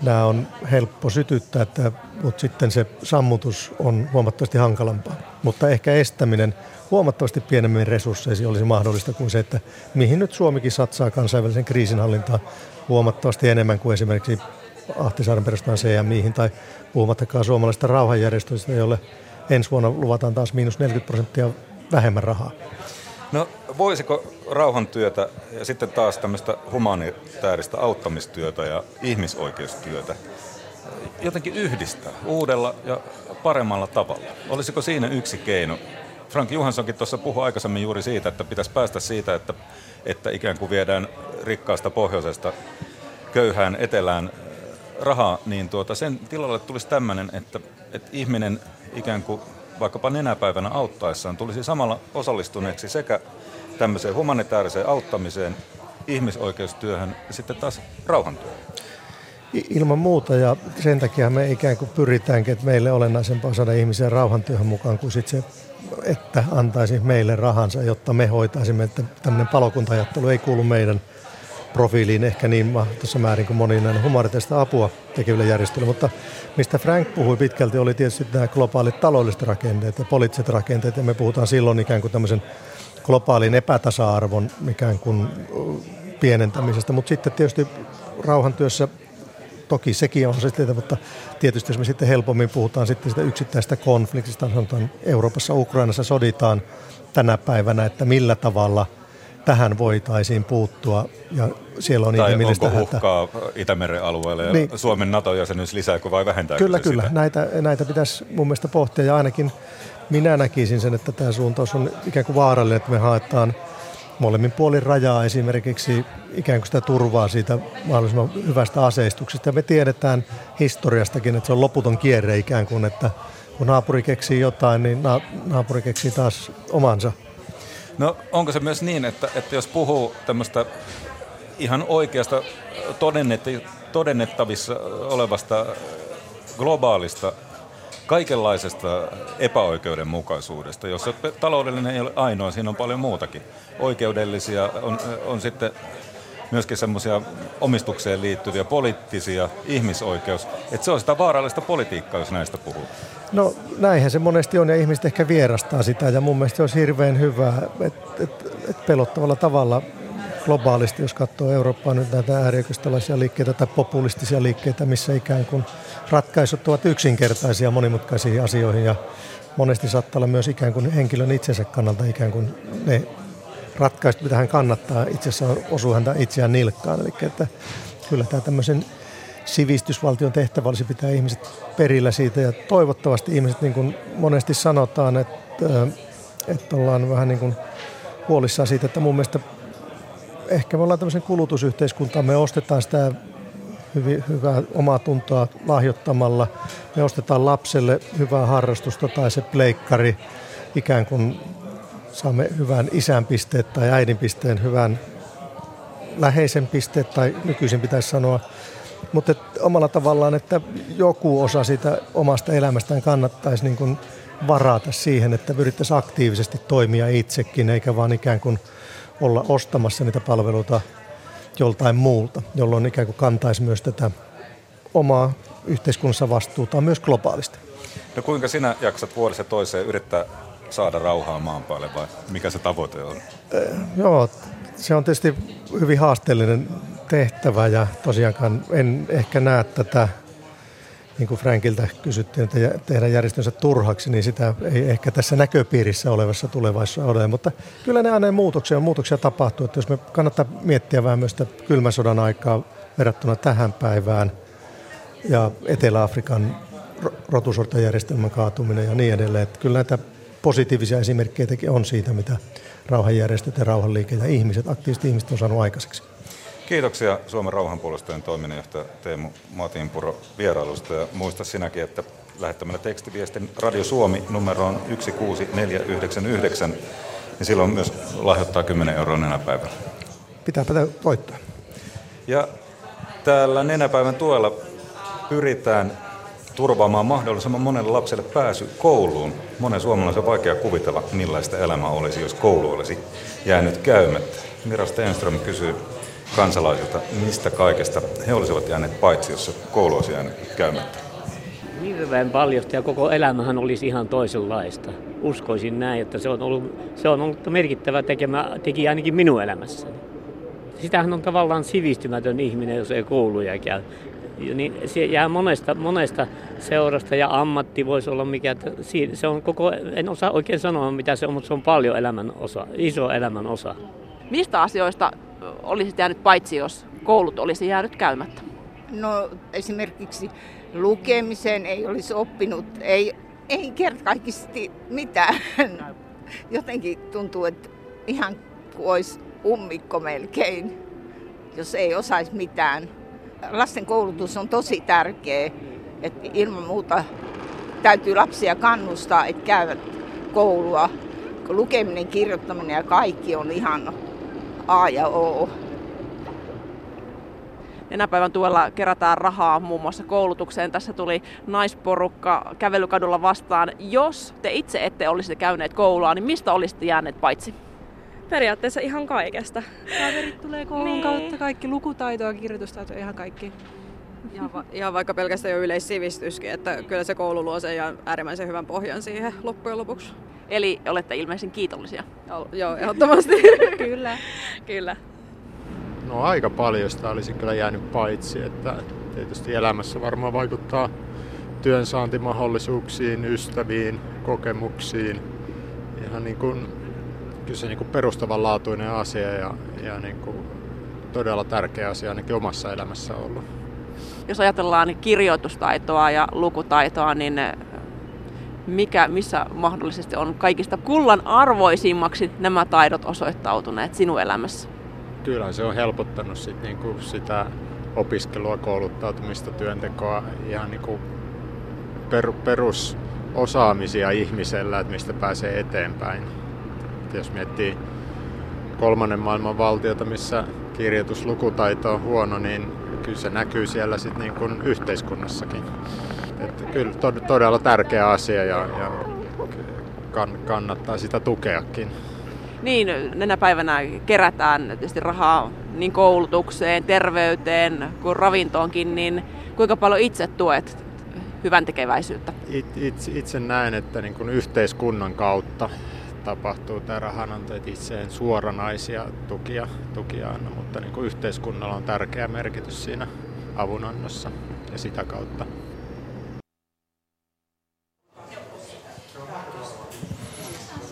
[0.01, 1.91] nämä on helppo sytyttää, että,
[2.23, 5.15] mutta sitten se sammutus on huomattavasti hankalampaa.
[5.43, 6.55] Mutta ehkä estäminen
[6.91, 9.59] huomattavasti pienemmin resursseisiin olisi mahdollista kuin se, että
[9.93, 12.39] mihin nyt Suomikin satsaa kansainvälisen kriisinhallintaan
[12.89, 14.39] huomattavasti enemmän kuin esimerkiksi
[14.99, 16.49] Ahtisaaren perustaan CMIhin tai
[16.93, 18.99] puhumattakaan suomalaisista rauhanjärjestöistä, joille
[19.49, 21.49] ensi vuonna luvataan taas miinus 40 prosenttia
[21.91, 22.51] vähemmän rahaa.
[23.31, 30.15] No voisiko rauhantyötä ja sitten taas tämmöistä humanitaarista auttamistyötä ja ihmisoikeustyötä
[31.21, 32.99] jotenkin yhdistää uudella ja
[33.43, 34.23] paremmalla tavalla?
[34.49, 35.77] Olisiko siinä yksi keino?
[36.29, 39.53] Frank Johanssonkin tuossa puhui aikaisemmin juuri siitä, että pitäisi päästä siitä, että,
[40.05, 41.07] että ikään kuin viedään
[41.43, 42.53] rikkaasta pohjoisesta
[43.33, 44.31] köyhään etelään
[45.01, 47.59] rahaa, niin tuota, sen tilalle tulisi tämmöinen, että,
[47.93, 48.59] että ihminen
[48.93, 49.41] ikään kuin
[49.79, 53.19] vaikkapa nenäpäivänä auttaessaan tulisi samalla osallistuneeksi sekä
[53.77, 55.55] tämmöiseen humanitaariseen auttamiseen,
[56.07, 58.59] ihmisoikeustyöhön ja sitten taas rauhantyöhön.
[59.69, 64.67] Ilman muuta ja sen takia me ikään kuin pyritäänkin, että meille olennaisempaa saada ihmisiä rauhantyöhön
[64.67, 65.47] mukaan kuin sitten se,
[66.03, 71.01] että antaisi meille rahansa, jotta me hoitaisimme, että tämmöinen palokuntajattelu ei kuulu meidän
[71.73, 76.09] profiiliin ehkä niin tuossa määrin kuin moniin näin humanitaarista apua tekeville järjestöille, mutta
[76.57, 81.13] mistä Frank puhui pitkälti oli tietysti nämä globaalit taloudelliset rakenteet ja poliittiset rakenteet ja me
[81.13, 82.41] puhutaan silloin ikään kuin tämmöisen
[83.03, 85.27] globaalin epätasa-arvon ikään kuin
[86.19, 87.67] pienentämisestä, mutta sitten tietysti
[88.25, 88.87] rauhantyössä
[89.67, 90.97] toki sekin on sitten, mutta
[91.39, 96.61] tietysti jos me sitten helpommin puhutaan sitten sitä yksittäistä konfliktista, sanotaan Euroopassa, Ukrainassa soditaan
[97.13, 98.85] tänä päivänä, että millä tavalla–
[99.49, 105.11] tähän voitaisiin puuttua ja siellä on tai inhimillistä onko uhkaa Itämeren alueelle ja niin, Suomen
[105.11, 107.01] NATO-jäsenyys lisääkö vai vähentääkö Kyllä, se kyllä.
[107.01, 107.13] sitä?
[107.13, 109.51] Näitä, näitä pitäisi mun mielestä pohtia ja ainakin
[110.09, 113.53] minä näkisin sen, että tämä suuntaus on ikään kuin vaarallinen, että me haetaan
[114.19, 119.49] molemmin puolin rajaa esimerkiksi ikään kuin sitä turvaa siitä mahdollisimman hyvästä aseistuksesta.
[119.49, 120.25] Ja me tiedetään
[120.59, 123.11] historiastakin, että se on loputon kierre ikään kuin, että
[123.57, 125.03] kun naapuri keksii jotain, niin
[125.45, 127.11] naapuri keksii taas omansa.
[127.99, 130.65] No onko se myös niin, että, että jos puhuu tämmöistä
[131.59, 132.41] ihan oikeasta
[133.91, 135.65] todennettavissa olevasta
[136.57, 137.33] globaalista
[138.05, 139.07] kaikenlaisesta
[139.39, 143.41] epäoikeudenmukaisuudesta, jossa taloudellinen ei ole ainoa, siinä on paljon muutakin.
[143.79, 145.71] Oikeudellisia on, on sitten
[146.51, 147.21] myöskin semmoisia
[147.61, 150.47] omistukseen liittyviä poliittisia, ihmisoikeus.
[150.71, 152.85] Että se on sitä vaarallista politiikkaa, jos näistä puhuu.
[153.31, 156.79] No näinhän se monesti on ja ihmiset ehkä vierastaa sitä ja mun mielestä se olisi
[156.79, 158.31] hirveän hyvä, että et,
[158.69, 159.81] et pelottavalla tavalla
[160.45, 165.63] globaalisti, jos katsoo Eurooppaa nyt näitä äärioikeistolaisia liikkeitä tai populistisia liikkeitä, missä ikään kuin
[166.09, 168.95] ratkaisut ovat yksinkertaisia monimutkaisiin asioihin ja
[169.57, 173.03] monesti saattaa olla myös ikään kuin henkilön itsensä kannalta ikään kuin ne
[173.75, 177.01] ratkaisut, mitä hän kannattaa, itse asiassa osuu häntä itseään nilkkaan.
[177.01, 177.47] Eli että
[178.09, 178.85] kyllä tämä tämmöisen
[179.55, 182.41] sivistysvaltion tehtävä olisi pitää ihmiset perillä siitä.
[182.41, 185.87] Ja toivottavasti ihmiset, niin kuin monesti sanotaan, että,
[186.47, 187.55] että ollaan vähän niin kuin
[188.27, 189.39] huolissaan siitä, että mun mielestä
[190.49, 193.11] ehkä me ollaan tämmöisen kulutusyhteiskuntaan, me ostetaan sitä
[193.95, 196.47] hyvin, hyvää omaa tuntoa lahjoittamalla,
[196.95, 200.17] me ostetaan lapselle hyvää harrastusta tai se pleikkari.
[200.75, 201.39] Ikään kuin
[202.11, 204.99] saamme hyvän isän pisteet tai äidin pisteen, hyvän
[206.17, 208.39] läheisen pisteet tai nykyisin pitäisi sanoa.
[209.13, 210.61] Mutta omalla tavallaan, että
[210.97, 213.97] joku osa siitä omasta elämästään kannattaisi niin kuin
[214.47, 218.59] varata siihen, että yrittäisi aktiivisesti toimia itsekin, eikä vaan ikään kuin
[219.21, 220.81] olla ostamassa niitä palveluita
[221.59, 224.11] joltain muulta, jolloin ikään kuin kantaisi myös tätä
[224.93, 225.33] omaa
[225.65, 227.59] yhteiskunnassa vastuuta myös globaalisti.
[228.15, 230.25] No kuinka sinä jaksat vuodessa toiseen yrittää
[230.69, 233.17] saada rauhaa maan päälle vai mikä se tavoite on?
[233.51, 234.29] Eh, joo,
[234.79, 235.35] se on tietysti
[235.79, 236.67] hyvin haasteellinen
[237.09, 240.07] tehtävä ja tosiaankaan en ehkä näe tätä,
[241.17, 246.47] niin kuin Frankilta kysyttiin, että tehdä järjestönsä turhaksi, niin sitä ei ehkä tässä näköpiirissä olevassa
[246.47, 247.27] tulevaisuudessa ole.
[247.27, 247.51] Mutta
[247.85, 249.65] kyllä ne aina muutoksia, muutoksia tapahtuu.
[249.65, 252.63] Että jos me kannattaa miettiä vähän myös sitä kylmän sodan aikaa
[252.97, 254.31] verrattuna tähän päivään
[255.29, 256.57] ja Etelä-Afrikan
[257.29, 259.43] rotusortajärjestelmän kaatuminen ja niin edelleen.
[259.43, 259.97] Että kyllä näitä
[260.41, 262.37] positiivisia esimerkkejä on siitä, mitä
[262.85, 266.03] rauhanjärjestöt ja rauhanliike ja ihmiset, aktiiviset ihmiset on saanut aikaiseksi.
[266.67, 272.03] Kiitoksia Suomen rauhanpuolustojen toiminnanjohtaja Teemu Matinpuro vierailusta ja muista sinäkin, että
[272.39, 279.71] lähettämällä tekstiviestin Radio Suomi numeroon 16499, niin silloin myös lahjoittaa 10 euroa nenäpäivällä.
[280.45, 281.37] Pitääpä voittaa.
[282.27, 282.47] Ja
[283.23, 284.51] täällä nenäpäivän tuella
[285.29, 285.97] pyritään
[286.59, 289.33] turvaamaan mahdollisimman monelle lapselle pääsy kouluun.
[289.59, 292.97] Monen suomalaisen on vaikea kuvitella, millaista elämä olisi, jos koulu olisi
[293.45, 294.37] jäänyt käymättä.
[294.65, 295.75] Mira Stenström kysyy
[296.35, 300.99] kansalaisilta, mistä kaikesta he olisivat jääneet paitsi, jos koulu olisi jäänyt käymättä.
[301.83, 304.91] Hirveän paljon ja koko elämähän olisi ihan toisenlaista.
[305.21, 309.93] Uskoisin näin, että se on ollut, se on ollut merkittävä tekemä, tekijä ainakin minun elämässäni.
[310.81, 313.81] Sitähän on tavallaan sivistymätön ihminen, jos ei kouluja käy.
[314.39, 316.27] Niin se jää monesta, monesta
[316.59, 318.55] seurasta ja ammatti voisi olla mikä,
[319.13, 322.33] se on koko, en osaa oikein sanoa mitä se on, mutta se on paljon elämän
[322.39, 323.75] osa, iso elämän osa.
[324.31, 325.11] Mistä asioista
[325.63, 328.41] olisi jäänyt paitsi, jos koulut olisi jäänyt käymättä?
[328.91, 330.29] No esimerkiksi
[330.73, 333.13] lukemiseen ei olisi oppinut, ei,
[333.49, 335.35] ei kertakaikkisesti mitään.
[336.51, 337.69] Jotenkin tuntuu, että
[338.07, 338.35] ihan
[338.75, 340.77] kuin olisi ummikko melkein,
[341.57, 342.98] jos ei osaisi mitään.
[343.51, 345.51] Lasten koulutus on tosi tärkeä,
[346.01, 347.03] että ilman muuta
[347.81, 349.79] täytyy lapsia kannustaa, että käyvät
[350.33, 350.89] koulua.
[351.49, 353.93] Lukeminen, kirjoittaminen ja kaikki on ihan
[354.67, 355.49] A ja O.
[357.89, 360.71] Nenäpäivän tuella kerätään rahaa muun muassa koulutukseen.
[360.71, 363.71] Tässä tuli naisporukka kävelykadulla vastaan.
[363.79, 367.53] Jos te itse ette olisi käyneet koulua, niin mistä olisitte jääneet paitsi?
[368.29, 369.63] Periaatteessa ihan kaikesta.
[369.99, 371.03] Kaverit tulee koulun niin.
[371.03, 373.51] kautta, kaikki lukutaitoa, kirjoitustaitoa, ihan kaikki.
[374.33, 378.47] Ihan, va- ihan vaikka pelkästään jo yleissivistyskin, että kyllä se koulu luo sen ja äärimmäisen
[378.47, 380.13] hyvän pohjan siihen loppujen lopuksi.
[380.49, 382.03] Eli olette ilmeisen kiitollisia?
[382.51, 383.33] Joo, ehdottomasti.
[383.77, 384.17] kyllä.
[384.65, 384.95] kyllä.
[386.07, 388.75] No aika paljon sitä olisi kyllä jäänyt paitsi, että
[389.15, 390.89] tietysti elämässä varmaan vaikuttaa
[391.61, 395.21] työnsaantimahdollisuuksiin, ystäviin, kokemuksiin.
[396.07, 396.67] Ihan niin kuin,
[397.49, 400.37] kyllä se niin kuin perustavanlaatuinen asia ja, ja niin kuin
[401.13, 403.43] todella tärkeä asia ainakin omassa elämässä ollut.
[404.27, 407.41] Jos ajatellaan kirjoitustaitoa ja lukutaitoa, niin
[408.67, 414.69] mikä, missä mahdollisesti on kaikista kullan arvoisimmaksi nämä taidot osoittautuneet sinun elämässä?
[415.23, 417.45] Kyllä se on helpottanut sit niinku sitä
[417.95, 420.99] opiskelua, kouluttautumista, työntekoa, ihan niinku
[422.09, 426.48] per, perusosaamisia ihmisellä, että mistä pääsee eteenpäin.
[427.09, 427.77] Et jos miettii
[428.79, 430.43] kolmannen maailman valtiota, missä
[430.73, 432.71] kirjoituslukutaito on huono, niin
[433.03, 435.63] kyllä se näkyy siellä sit niin kuin yhteiskunnassakin.
[436.39, 436.93] Että kyllä
[437.27, 438.91] todella tärkeä asia ja, ja
[440.45, 441.91] kannattaa sitä tukeakin.
[442.61, 449.23] Niin, nenä päivänä kerätään tietysti rahaa niin koulutukseen, terveyteen kuin ravintoonkin, niin
[449.55, 450.77] kuinka paljon itse tuet
[451.43, 452.33] hyvän tekeväisyyttä?
[452.49, 455.69] It, itse, itse näen, että niin kuin yhteiskunnan kautta
[456.29, 461.83] tapahtuu tämä rahananto, että itse en suoranaisia tukia, tukia anna, mutta niin kuin yhteiskunnalla on
[461.83, 463.07] tärkeä merkitys siinä
[463.55, 464.31] avunannossa
[464.71, 465.45] ja sitä kautta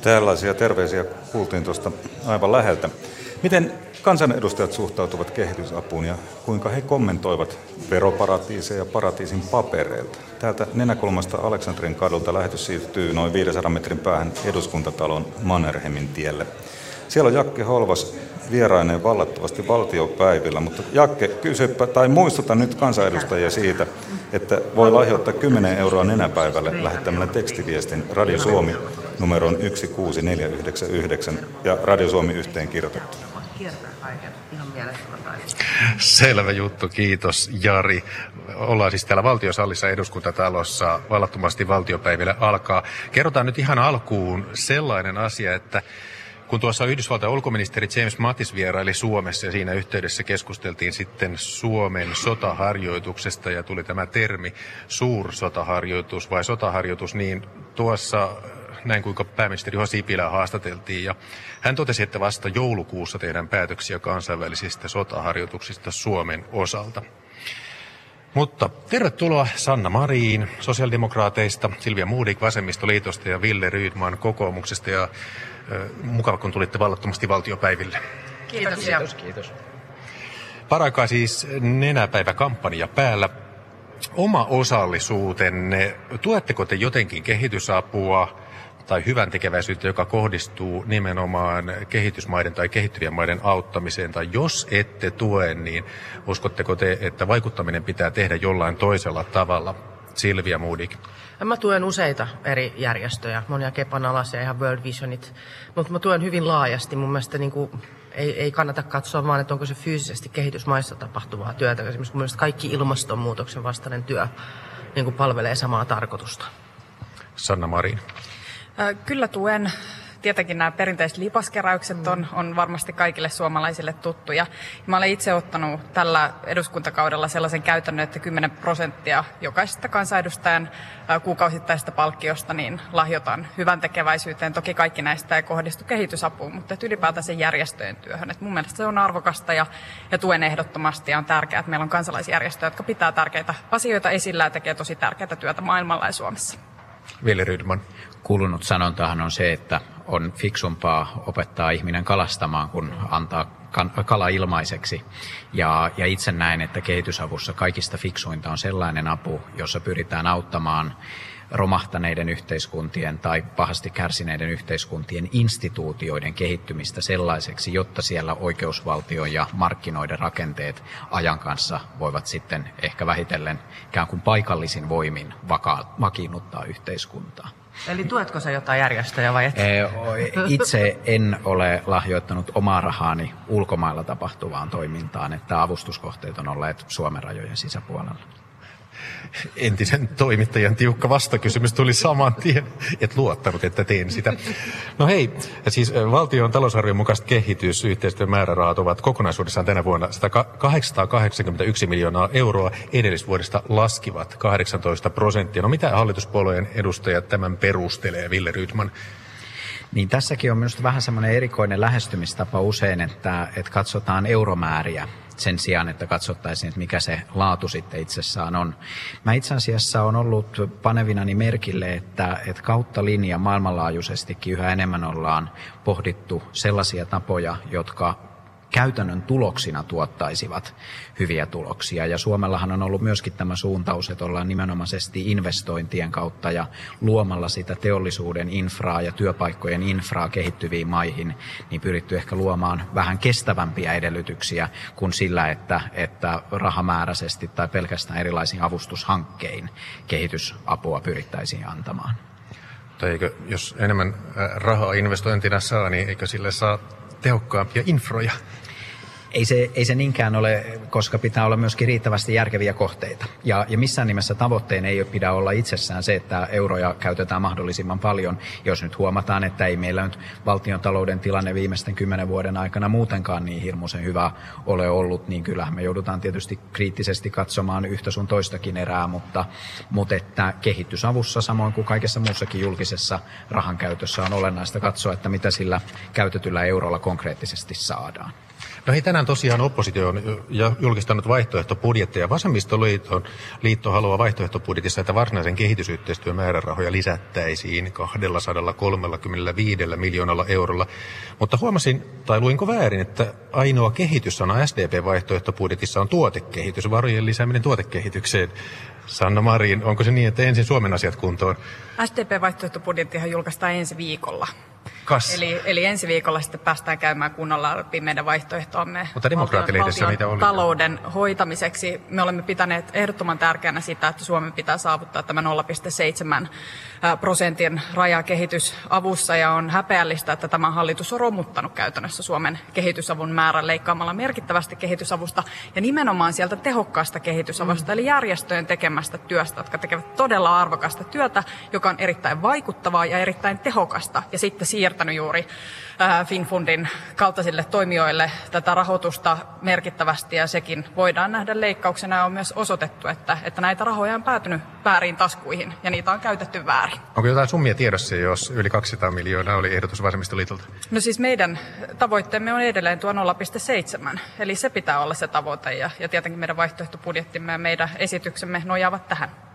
[0.02, 1.92] Tällaisia terveisiä kuultiin tuosta
[2.28, 2.90] aivan läheltä.
[3.44, 6.16] Miten kansanedustajat suhtautuvat kehitysapuun ja
[6.46, 7.60] kuinka he kommentoivat
[7.90, 10.18] veroparatiiseja paratiisin papereilta?
[10.40, 16.48] Täältä nenäkulmasta Aleksandrin kadulta lähetys siirtyy noin 500 metrin päähän eduskuntatalon Mannerheimin tielle.
[17.08, 18.14] Siellä on Jakke Holvas
[18.52, 23.88] vierainen vallattavasti valtiopäivillä, mutta Jakke, kysypä tai muistuta nyt kansanedustajia siitä,
[24.34, 28.76] että voi lahjoittaa 10 euroa nenäpäivälle lähettämällä tekstiviestin Radio Suomi
[29.20, 32.68] numeroon 16499 ja Radio Suomi yhteen
[35.98, 38.04] Selvä juttu, kiitos Jari.
[38.56, 42.84] Ollaan siis täällä valtiosallissa eduskuntatalossa vallattomasti valtiopäiville alkaa.
[43.12, 45.82] Kerrotaan nyt ihan alkuun sellainen asia, että
[46.48, 53.52] kun tuossa Yhdysvaltain ulkoministeri James Mattis vieraili Suomessa ja siinä yhteydessä keskusteltiin sitten Suomen sotaharjoituksesta
[53.52, 54.54] ja tuli tämä termi
[54.88, 57.46] suursotaharjoitus vai sotaharjoitus, niin
[57.76, 58.30] tuossa
[58.88, 61.04] näin kuinka pääministeri Juha Sipilä haastateltiin.
[61.04, 61.16] Ja
[61.62, 67.02] hän totesi, että vasta joulukuussa tehdään päätöksiä kansainvälisistä sotaharjoituksista Suomen osalta.
[68.34, 74.90] Mutta tervetuloa Sanna Mariin sosiaalidemokraateista, Silvia Moodik vasemmistoliitosta ja Ville Rydman kokoomuksesta.
[74.90, 75.10] Ja äh,
[76.04, 78.00] mukava, kun tulitte vallattomasti valtiopäiville.
[78.48, 78.80] Kiitos.
[78.80, 79.14] Kiitos.
[79.14, 79.54] Kiitos.
[80.70, 83.30] Paraikaa siis nenäpäiväkampanja päällä.
[84.14, 88.47] Oma osallisuutenne, tuetteko te jotenkin kehitysapua?
[88.88, 95.54] Tai hyvän tekeväisyyttä, joka kohdistuu nimenomaan kehitysmaiden tai kehittyvien maiden auttamiseen, tai jos ette tue,
[95.54, 95.86] niin
[96.28, 99.76] uskotteko te, että vaikuttaminen pitää tehdä jollain toisella tavalla?
[100.14, 100.98] Silvia Moodik.
[101.44, 105.34] Mä tuen useita eri järjestöjä, monia Kepan alaisia, ihan World Visionit,
[105.76, 106.96] mutta mä tuen hyvin laajasti.
[106.96, 107.72] Mun mielestä niin kuin,
[108.12, 111.84] ei, ei kannata katsoa vaan, että onko se fyysisesti kehitysmaissa tapahtuvaa työtä.
[111.84, 114.28] Esimerkiksi mun mielestä kaikki ilmastonmuutoksen vastainen työ
[114.96, 116.46] niin kuin palvelee samaa tarkoitusta.
[117.36, 118.00] Sanna Marin.
[119.06, 119.72] Kyllä tuen
[120.22, 124.46] Tietenkin nämä perinteiset lipaskeräykset on, on varmasti kaikille suomalaisille tuttuja.
[124.88, 130.70] Mä olen itse ottanut tällä eduskuntakaudella sellaisen käytännön, että 10 prosenttia jokaisesta kansanedustajan
[131.24, 134.54] kuukausittaisesta palkkiosta niin lahjoitan hyvän tekeväisyyteen.
[134.54, 136.76] Toki kaikki näistä ei kohdistu kehitysapuun, mutta
[137.22, 138.32] sen järjestöjen työhön.
[138.32, 139.66] Et mun mielestä se on arvokasta ja,
[140.12, 144.44] ja tuen ehdottomasti ja on tärkeää, että meillä on kansalaisjärjestöjä, jotka pitää tärkeitä asioita esillä
[144.44, 146.60] ja tekee tosi tärkeää työtä maailmalla ja Suomessa.
[147.26, 147.82] Vili Rydman.
[148.28, 153.46] Kulunut sanontahan on se, että on fiksumpaa opettaa ihminen kalastamaan, kuin antaa
[154.06, 155.02] kala ilmaiseksi.
[155.54, 160.96] Ja, ja itse näen, että kehitysavussa kaikista fiksuinta on sellainen apu, jossa pyritään auttamaan
[161.52, 170.84] romahtaneiden yhteiskuntien tai pahasti kärsineiden yhteiskuntien instituutioiden kehittymistä sellaiseksi, jotta siellä oikeusvaltio ja markkinoiden rakenteet
[171.12, 173.60] ajan kanssa voivat sitten ehkä vähitellen
[173.90, 175.34] ikään kuin paikallisin voimin
[176.00, 177.50] vakiinnuttaa yhteiskuntaa.
[177.88, 179.56] Eli tuetko sä jotain järjestöjä vai et?
[180.48, 187.58] Itse en ole lahjoittanut omaa rahaani ulkomailla tapahtuvaan toimintaan, että avustuskohteet on olleet Suomen rajojen
[187.58, 188.16] sisäpuolella
[189.56, 192.64] entisen toimittajan tiukka vastakysymys tuli saman tien.
[193.02, 194.34] Et luottanut, että teen sitä.
[194.98, 195.32] No hei,
[195.68, 200.10] siis valtion talousarvion mukaiset kehitysyhteistyön määrärahat ovat kokonaisuudessaan tänä vuonna
[200.58, 202.72] 881 miljoonaa euroa.
[202.94, 205.62] Edellisvuodesta laskivat 18 prosenttia.
[205.62, 208.92] No mitä hallituspuolueen edustajat tämän perustelee, Ville Rydman?
[209.94, 215.08] Niin tässäkin on minusta vähän semmoinen erikoinen lähestymistapa usein, että, että katsotaan euromääriä
[215.40, 218.76] sen sijaan, että katsottaisiin, että mikä se laatu sitten itsessään on.
[219.24, 225.50] Mä itse asiassa on ollut panevinani merkille, että, että kautta linja maailmanlaajuisestikin yhä enemmän ollaan
[225.84, 228.27] pohdittu sellaisia tapoja, jotka
[228.72, 230.76] käytännön tuloksina tuottaisivat
[231.20, 232.06] hyviä tuloksia.
[232.06, 236.66] Ja Suomellahan on ollut myöskin tämä suuntaus, että ollaan nimenomaisesti investointien kautta ja
[237.02, 241.36] luomalla sitä teollisuuden infraa ja työpaikkojen infraa kehittyviin maihin,
[241.72, 248.62] niin pyritty ehkä luomaan vähän kestävämpiä edellytyksiä kuin sillä, että, että rahamääräisesti tai pelkästään erilaisiin
[248.62, 249.70] avustushankkein
[250.08, 252.16] kehitysapua pyrittäisiin antamaan.
[252.98, 254.14] Tai eikö, jos enemmän
[254.56, 256.80] rahaa investointina saa, niin eikö sille saa
[257.22, 258.32] tehokkaampia infroja?
[259.32, 263.26] Ei se, ei se niinkään ole, koska pitää olla myöskin riittävästi järkeviä kohteita.
[263.44, 268.00] Ja, ja missään nimessä tavoitteen ei ole pidä olla itsessään se, että euroja käytetään mahdollisimman
[268.00, 268.38] paljon.
[268.66, 273.46] Jos nyt huomataan, että ei meillä nyt valtion talouden tilanne viimeisten kymmenen vuoden aikana muutenkaan
[273.46, 274.32] niin hirmuisen hyvä
[274.66, 279.46] ole ollut, niin kyllä me joudutaan tietysti kriittisesti katsomaan yhtä sun toistakin erää, mutta,
[279.90, 283.20] mutta että kehitysavussa samoin kuin kaikessa muussakin julkisessa
[283.50, 285.82] rahan käytössä on olennaista katsoa, että mitä sillä
[286.14, 288.34] käytetyllä eurolla konkreettisesti saadaan.
[288.88, 290.22] No hei, tänään tosiaan oppositio on
[290.80, 292.30] julkistanut vaihtoehtobudjetteja.
[292.30, 293.24] Vasemmistoliiton
[293.62, 300.88] liitto haluaa vaihtoehtobudjetissa, että varsinaisen kehitysyhteistyön määrärahoja lisättäisiin 235 miljoonalla eurolla.
[301.40, 308.52] Mutta huomasin, tai luinko väärin, että ainoa kehityssana SDP-vaihtoehtobudjetissa on tuotekehitys, varojen lisääminen tuotekehitykseen.
[309.06, 311.56] Sanna Marin, onko se niin, että ensin Suomen asiat kuntoon?
[312.06, 314.48] SDP-vaihtoehtobudjettihan julkaistaan ensi viikolla.
[315.06, 315.34] Kas.
[315.34, 320.40] Eli, eli ensi viikolla sitten päästään käymään kunnolla läpi meidän vaihtoehtoamme Mutta demokraattilehdessä niitä oli.
[320.40, 322.02] talouden hoitamiseksi.
[322.10, 326.48] Me olemme pitäneet ehdottoman tärkeänä sitä, että Suomen pitää saavuttaa tämä 0,7
[327.22, 333.68] prosentin raja kehitysavussa ja on häpeällistä, että tämä hallitus on romuttanut käytännössä Suomen kehitysavun määrän
[333.68, 335.44] leikkaamalla merkittävästi kehitysavusta
[335.76, 337.94] ja nimenomaan sieltä tehokkaasta kehitysavusta, mm.
[337.94, 343.60] eli järjestöjen tekemästä työstä, jotka tekevät todella arvokasta työtä, joka on erittäin vaikuttavaa ja erittäin
[343.60, 345.48] tehokasta ja sitten siirtänyt juuri
[346.26, 353.08] FinFundin kaltaisille toimijoille tätä rahoitusta merkittävästi ja sekin voidaan nähdä leikkauksena ja on myös osoitettu,
[353.08, 357.00] että, että näitä rahoja on päätynyt väärin taskuihin ja niitä on käytetty väärin.
[357.16, 360.64] Onko jotain summia tiedossa, jos yli 200 miljoonaa oli ehdotus vasemmistoliitolta?
[360.92, 361.60] No siis meidän
[362.00, 366.58] tavoitteemme on edelleen tuo 0,7, eli se pitää olla se tavoite ja, ja tietenkin meidän
[366.58, 369.47] vaihtoehtobudjettimme ja meidän esityksemme nojaavat tähän.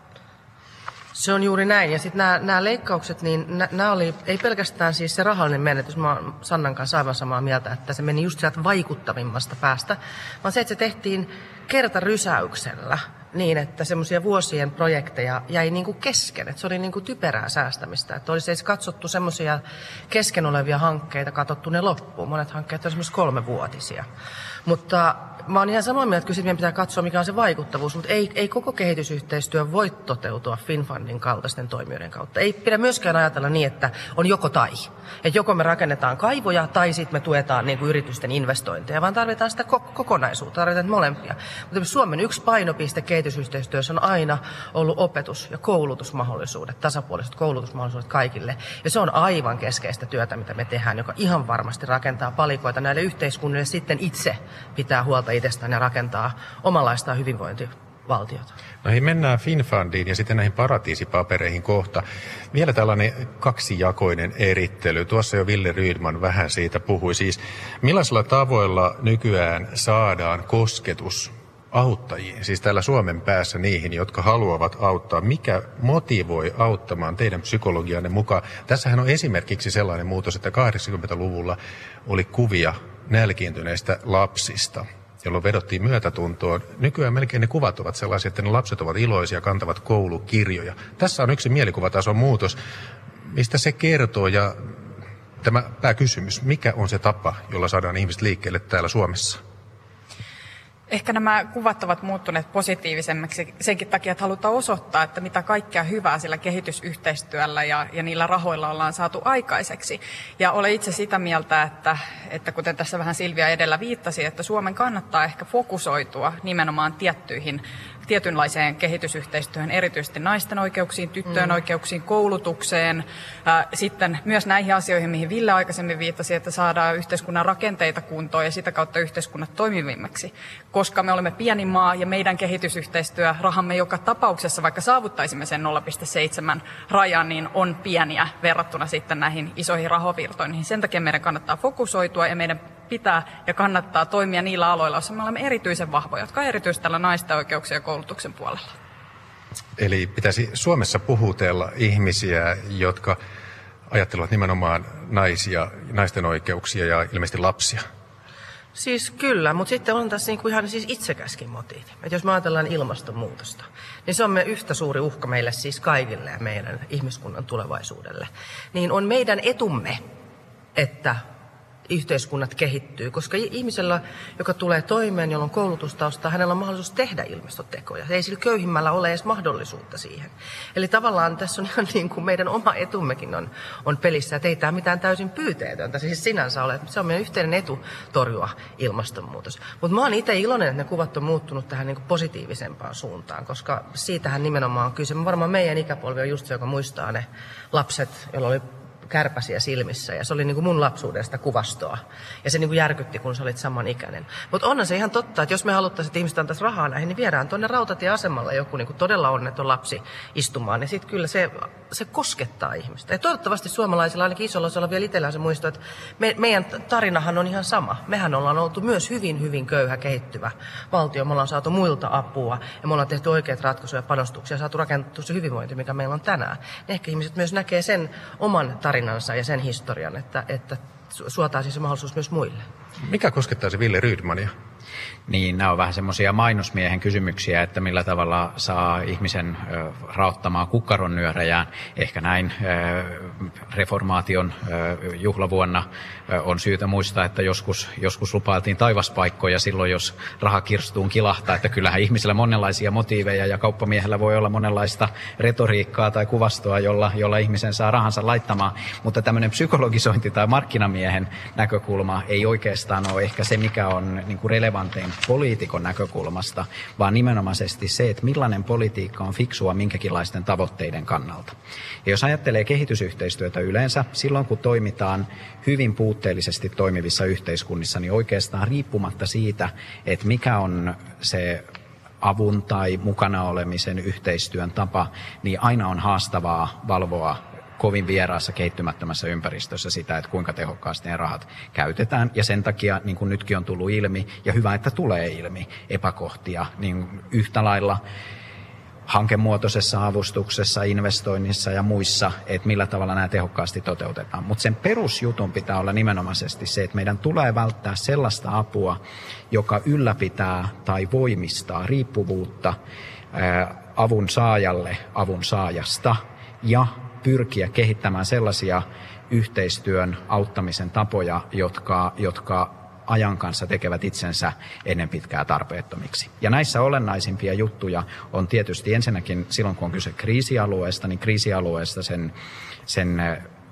[1.12, 1.92] Se on juuri näin.
[1.92, 6.32] Ja sitten nämä, leikkaukset, niin nämä oli, ei pelkästään siis se rahallinen menetys, mä olen
[6.40, 9.96] Sannan kanssa aivan samaa mieltä, että se meni just sieltä vaikuttavimmasta päästä,
[10.44, 11.30] vaan se, että se tehtiin
[11.68, 12.98] kertarysäyksellä
[13.34, 16.48] niin, että semmoisia vuosien projekteja jäi niin kuin kesken.
[16.48, 18.14] Että se oli niin kuin typerää säästämistä.
[18.16, 19.60] Että olisi edes katsottu semmoisia
[20.10, 22.28] kesken olevia hankkeita, katsottu ne loppuun.
[22.28, 24.04] Monet hankkeet on esimerkiksi kolmevuotisia.
[24.64, 25.16] Mutta
[25.46, 28.30] mä oon ihan samaa mieltä, että meidän pitää katsoa, mikä on se vaikuttavuus, mutta ei,
[28.34, 32.40] ei koko kehitysyhteistyö voi toteutua FinFundin kaltaisten toimijoiden kautta.
[32.40, 34.70] Ei pidä myöskään ajatella niin, että on joko tai.
[35.24, 39.50] Että joko me rakennetaan kaivoja tai sitten me tuetaan niin kuin yritysten investointeja, vaan tarvitaan
[39.50, 39.64] sitä
[39.94, 41.34] kokonaisuutta, tarvitaan molempia.
[41.62, 44.38] Mutta Suomen yksi painopiste kehitysyhteistyössä on aina
[44.74, 48.56] ollut opetus- ja koulutusmahdollisuudet, tasapuoliset koulutusmahdollisuudet kaikille.
[48.84, 53.02] Ja se on aivan keskeistä työtä, mitä me tehdään, joka ihan varmasti rakentaa palikoita näille
[53.02, 54.36] yhteiskunnille sitten itse
[54.74, 58.54] pitää huolta itsestään ja rakentaa omanlaistaan hyvinvointivaltiota.
[58.84, 62.02] No hei, mennään FinFundiin ja sitten näihin paratiisipapereihin kohta.
[62.54, 65.04] Vielä tällainen kaksijakoinen erittely.
[65.04, 67.14] Tuossa jo Ville Rydman vähän siitä puhui.
[67.14, 67.40] Siis
[67.82, 75.20] millaisilla tavoilla nykyään saadaan kosketus auttajiin, siis täällä Suomen päässä niihin, jotka haluavat auttaa.
[75.20, 78.42] Mikä motivoi auttamaan teidän psykologianne mukaan?
[78.66, 81.56] Tässähän on esimerkiksi sellainen muutos, että 80-luvulla
[82.06, 82.74] oli kuvia
[83.10, 84.84] nälkiintyneistä lapsista,
[85.24, 86.62] jolloin vedottiin myötätuntoon.
[86.78, 90.74] Nykyään melkein ne kuvat ovat sellaisia, että ne lapset ovat iloisia, kantavat koulukirjoja.
[90.98, 92.58] Tässä on yksi mielikuvatason muutos.
[93.32, 94.54] Mistä se kertoo ja
[95.42, 99.51] tämä pääkysymys, mikä on se tapa, jolla saadaan ihmiset liikkeelle täällä Suomessa?
[100.92, 106.18] Ehkä nämä kuvat ovat muuttuneet positiivisemmiksi senkin takia, että halutaan osoittaa, että mitä kaikkea hyvää
[106.18, 110.00] sillä kehitysyhteistyöllä ja, ja niillä rahoilla ollaan saatu aikaiseksi.
[110.38, 111.98] Ja olen itse sitä mieltä, että,
[112.30, 117.62] että kuten tässä vähän Silvia edellä viittasi, että Suomen kannattaa ehkä fokusoitua nimenomaan tiettyihin
[118.06, 121.54] tietynlaiseen kehitysyhteistyöhön, erityisesti naisten oikeuksiin, tyttöjen mm.
[121.54, 123.04] oikeuksiin, koulutukseen,
[123.74, 128.72] sitten myös näihin asioihin, mihin Ville aikaisemmin viittasi, että saadaan yhteiskunnan rakenteita kuntoon ja sitä
[128.72, 130.34] kautta yhteiskunnat toimivimmiksi.
[130.70, 135.62] Koska me olemme pieni maa ja meidän kehitysyhteistyö, rahamme joka tapauksessa, vaikka saavuttaisimme sen
[136.56, 140.64] 0,7 rajan, niin on pieniä verrattuna sitten näihin isoihin rahovirtoihin.
[140.64, 142.60] Sen takia meidän kannattaa fokusoitua ja meidän
[142.92, 146.98] pitää ja kannattaa toimia niillä aloilla, joissa me olemme erityisen vahvoja, jotka on erityisesti tällä
[146.98, 148.68] naisten oikeuksien ja koulutuksen puolella.
[149.78, 153.16] Eli pitäisi Suomessa puhutella ihmisiä, jotka
[153.90, 157.82] ajattelevat nimenomaan naisia, naisten oikeuksia ja ilmeisesti lapsia.
[158.72, 161.90] Siis kyllä, mutta sitten on tässä niinku ihan siis itsekäskin motiivi.
[162.02, 163.64] Et jos me ajatellaan ilmastonmuutosta,
[164.06, 168.28] niin se on me yhtä suuri uhka meille siis kaikille ja meidän ihmiskunnan tulevaisuudelle.
[168.72, 169.98] Niin on meidän etumme,
[170.76, 171.16] että
[171.94, 174.00] yhteiskunnat kehittyy, koska ihmisellä,
[174.38, 178.06] joka tulee toimeen, jolla on koulutustausta, hänellä on mahdollisuus tehdä ilmastotekoja.
[178.10, 180.30] Ei sillä köyhimmällä ole edes mahdollisuutta siihen.
[180.76, 183.50] Eli tavallaan tässä on ihan niin kuin meidän oma etummekin on,
[183.84, 186.80] on pelissä, että ei tämä mitään täysin pyyteetöntä siis sinänsä ole.
[186.86, 187.78] Se on meidän yhteinen etu
[188.12, 189.58] torjua ilmastonmuutos.
[189.80, 193.46] Mutta mä oon itse iloinen, että ne kuvat on muuttunut tähän niin kuin positiivisempaan suuntaan,
[193.46, 195.24] koska siitähän nimenomaan on kyse.
[195.24, 197.26] Varmaan meidän ikäpolvi on just se, joka muistaa ne
[197.72, 198.60] lapset, joilla oli
[199.12, 201.98] kärpäsiä silmissä ja se oli niin kuin mun lapsuudesta kuvastoa.
[202.44, 204.26] Ja se niin kuin järkytti, kun sä olit samanikäinen.
[204.50, 207.16] Mutta onhan se ihan totta, että jos me haluttaisiin, että ihmiset antaisi rahaa näihin, niin
[207.16, 210.02] viedään tuonne rautatieasemalle joku niin kuin todella onneton lapsi
[210.34, 210.82] istumaan.
[210.82, 211.50] Ja sitten kyllä se,
[211.92, 213.14] se koskettaa ihmistä.
[213.14, 215.80] Ja toivottavasti suomalaisilla, ainakin isolla osalla vielä itsellään se muistaa, että
[216.18, 217.96] me, meidän tarinahan on ihan sama.
[218.06, 220.50] Mehän ollaan oltu myös hyvin, hyvin köyhä, kehittyvä
[220.92, 221.24] valtio.
[221.24, 224.78] Me ollaan saatu muilta apua ja me ollaan tehty oikeat ratkaisuja ja panostuksia ja saatu
[224.78, 226.56] rakennettu se hyvinvointi, mikä meillä on tänään.
[226.88, 230.76] Ehkä ihmiset myös näkee sen oman tarinan tarinansa ja sen historian, että, että
[231.28, 232.62] suotaisiin se mahdollisuus myös muille.
[233.10, 233.30] Mikä
[233.70, 234.48] se Ville Rydmania?
[235.28, 239.56] Niin, nämä on vähän semmoisia mainosmiehen kysymyksiä, että millä tavalla saa ihmisen
[240.14, 241.66] rauttamaan kukkaron nyörejään.
[241.96, 242.52] Ehkä näin
[243.74, 244.52] reformaation
[245.14, 245.84] juhlavuonna
[246.44, 252.00] on syytä muistaa, että joskus, joskus lupailtiin taivaspaikkoja silloin, jos raha kirstuun kilahtaa, että kyllähän
[252.00, 257.90] ihmisillä monenlaisia motiiveja ja kauppamiehellä voi olla monenlaista retoriikkaa tai kuvastoa, jolla, jolla ihmisen saa
[257.90, 258.72] rahansa laittamaan,
[259.02, 264.50] mutta tämmöinen psykologisointi tai markkinamiehen näkökulma ei oikeastaan ole ehkä se, mikä on niin kuin
[264.82, 266.64] relevantein poliitikon näkökulmasta,
[266.98, 271.52] vaan nimenomaisesti se, että millainen politiikka on fiksua minkäkinlaisten tavoitteiden kannalta.
[272.06, 275.26] Ja jos ajattelee kehitysyhteistyötä yleensä, silloin kun toimitaan
[275.66, 279.70] hyvin puutteellisesti toimivissa yhteiskunnissa, niin oikeastaan riippumatta siitä,
[280.06, 281.64] että mikä on se
[282.20, 285.06] avun tai mukana olemisen yhteistyön tapa,
[285.42, 287.51] niin aina on haastavaa valvoa
[287.82, 292.30] kovin vieraassa kehittymättömässä ympäristössä sitä, että kuinka tehokkaasti ne rahat käytetään.
[292.34, 296.66] Ja sen takia, niin kuin nytkin on tullut ilmi, ja hyvä, että tulee ilmi epäkohtia,
[296.78, 297.98] niin yhtä lailla
[299.06, 304.44] hankemuotoisessa avustuksessa, investoinnissa ja muissa, että millä tavalla nämä tehokkaasti toteutetaan.
[304.44, 309.00] Mutta sen perusjutun pitää olla nimenomaisesti se, että meidän tulee välttää sellaista apua,
[309.50, 312.74] joka ylläpitää tai voimistaa riippuvuutta
[313.96, 316.16] avun saajalle avun saajasta
[316.62, 316.86] ja
[317.22, 318.82] pyrkiä kehittämään sellaisia
[319.30, 322.74] yhteistyön auttamisen tapoja, jotka, jotka
[323.06, 324.52] ajan kanssa tekevät itsensä
[324.84, 326.30] ennen pitkää tarpeettomiksi.
[326.40, 328.02] Ja näissä olennaisimpia juttuja
[328.32, 332.32] on tietysti ensinnäkin silloin, kun on kyse kriisialueesta, niin kriisialueesta sen,
[332.86, 333.22] sen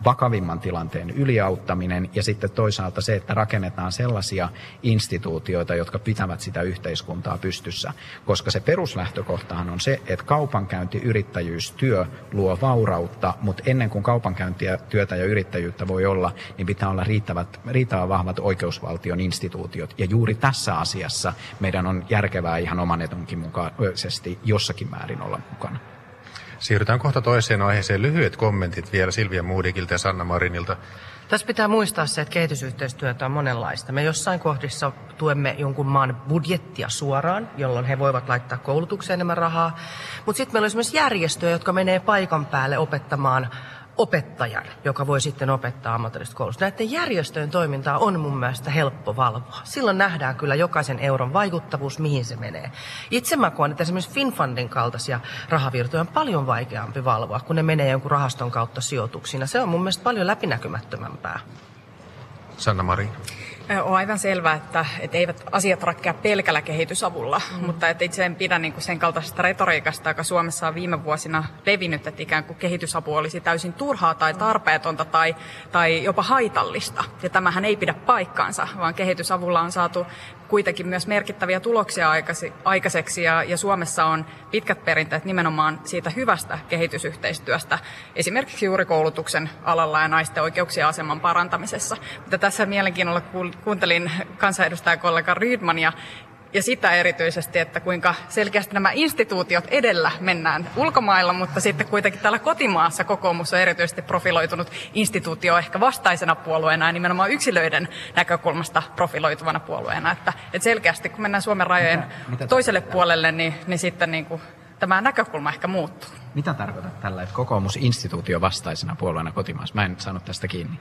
[0.04, 4.48] vakavimman tilanteen yliauttaminen ja sitten toisaalta se, että rakennetaan sellaisia
[4.82, 7.92] instituutioita, jotka pitävät sitä yhteiskuntaa pystyssä.
[8.26, 14.76] Koska se peruslähtökohtahan on se, että kaupankäynti, yrittäjyys, työ luo vaurautta, mutta ennen kuin kaupankäyntiä,
[14.76, 19.94] työtä ja yrittäjyyttä voi olla, niin pitää olla riittävät, riittävän vahvat oikeusvaltion instituutiot.
[19.98, 25.78] Ja juuri tässä asiassa meidän on järkevää ihan oman etunkin mukaisesti jossakin määrin olla mukana.
[26.60, 28.02] Siirrytään kohta toiseen aiheeseen.
[28.02, 30.76] Lyhyet kommentit vielä Silvia Moodikilta ja Sanna Marinilta.
[31.28, 33.92] Tässä pitää muistaa se, että kehitysyhteistyötä on monenlaista.
[33.92, 39.78] Me jossain kohdissa tuemme jonkun maan budjettia suoraan, jolloin he voivat laittaa koulutukseen enemmän rahaa.
[40.26, 43.50] Mutta sitten meillä on esimerkiksi järjestöjä, jotka menee paikan päälle opettamaan
[43.96, 46.64] opettajan, joka voi sitten opettaa ammatillista koulutusta.
[46.64, 49.60] Näiden järjestöjen toimintaa on mun mielestä helppo valvoa.
[49.64, 52.70] Silloin nähdään kyllä jokaisen euron vaikuttavuus, mihin se menee.
[53.10, 57.90] Itse mä koen, että esimerkiksi FinFundin kaltaisia rahavirtoja on paljon vaikeampi valvoa, kun ne menee
[57.90, 59.46] jonkun rahaston kautta sijoituksina.
[59.46, 61.40] Se on mun mielestä paljon läpinäkymättömämpää.
[62.56, 63.10] Sanna Marin.
[63.78, 67.66] On aivan selvää, että, että eivät asiat ratkea pelkällä kehitysavulla, mm.
[67.66, 71.44] mutta että itse en pidä niin kuin sen kaltaisesta retoriikasta, joka Suomessa on viime vuosina
[71.66, 75.36] levinnyt, että ikään kuin kehitysapu olisi täysin turhaa tai tarpeetonta tai,
[75.72, 77.04] tai jopa haitallista.
[77.22, 80.06] Ja tämähän ei pidä paikkaansa, vaan kehitysavulla on saatu
[80.50, 82.10] kuitenkin myös merkittäviä tuloksia
[82.64, 87.78] aikaiseksi ja, ja Suomessa on pitkät perinteet nimenomaan siitä hyvästä kehitysyhteistyöstä,
[88.16, 91.96] esimerkiksi juuri koulutuksen alalla ja naisten oikeuksien aseman parantamisessa.
[92.20, 93.22] Mutta tässä mielenkiinnolla
[93.64, 95.92] kuuntelin kansanedustajakollega Rydmania
[96.52, 102.38] ja sitä erityisesti, että kuinka selkeästi nämä instituutiot edellä mennään ulkomailla, mutta sitten kuitenkin täällä
[102.38, 110.12] kotimaassa kokoomus on erityisesti profiloitunut instituutio ehkä vastaisena puolueena ja nimenomaan yksilöiden näkökulmasta profiloituvana puolueena.
[110.12, 114.26] Että, että selkeästi kun mennään Suomen rajojen mitä, mitä toiselle puolelle, niin, niin sitten niin
[114.26, 114.42] kuin
[114.78, 116.10] tämä näkökulma ehkä muuttuu.
[116.34, 119.74] Mitä tarkoitat tällä, että kokoomus instituutio vastaisena puolueena kotimaassa?
[119.74, 120.78] Mä en saanut tästä kiinni.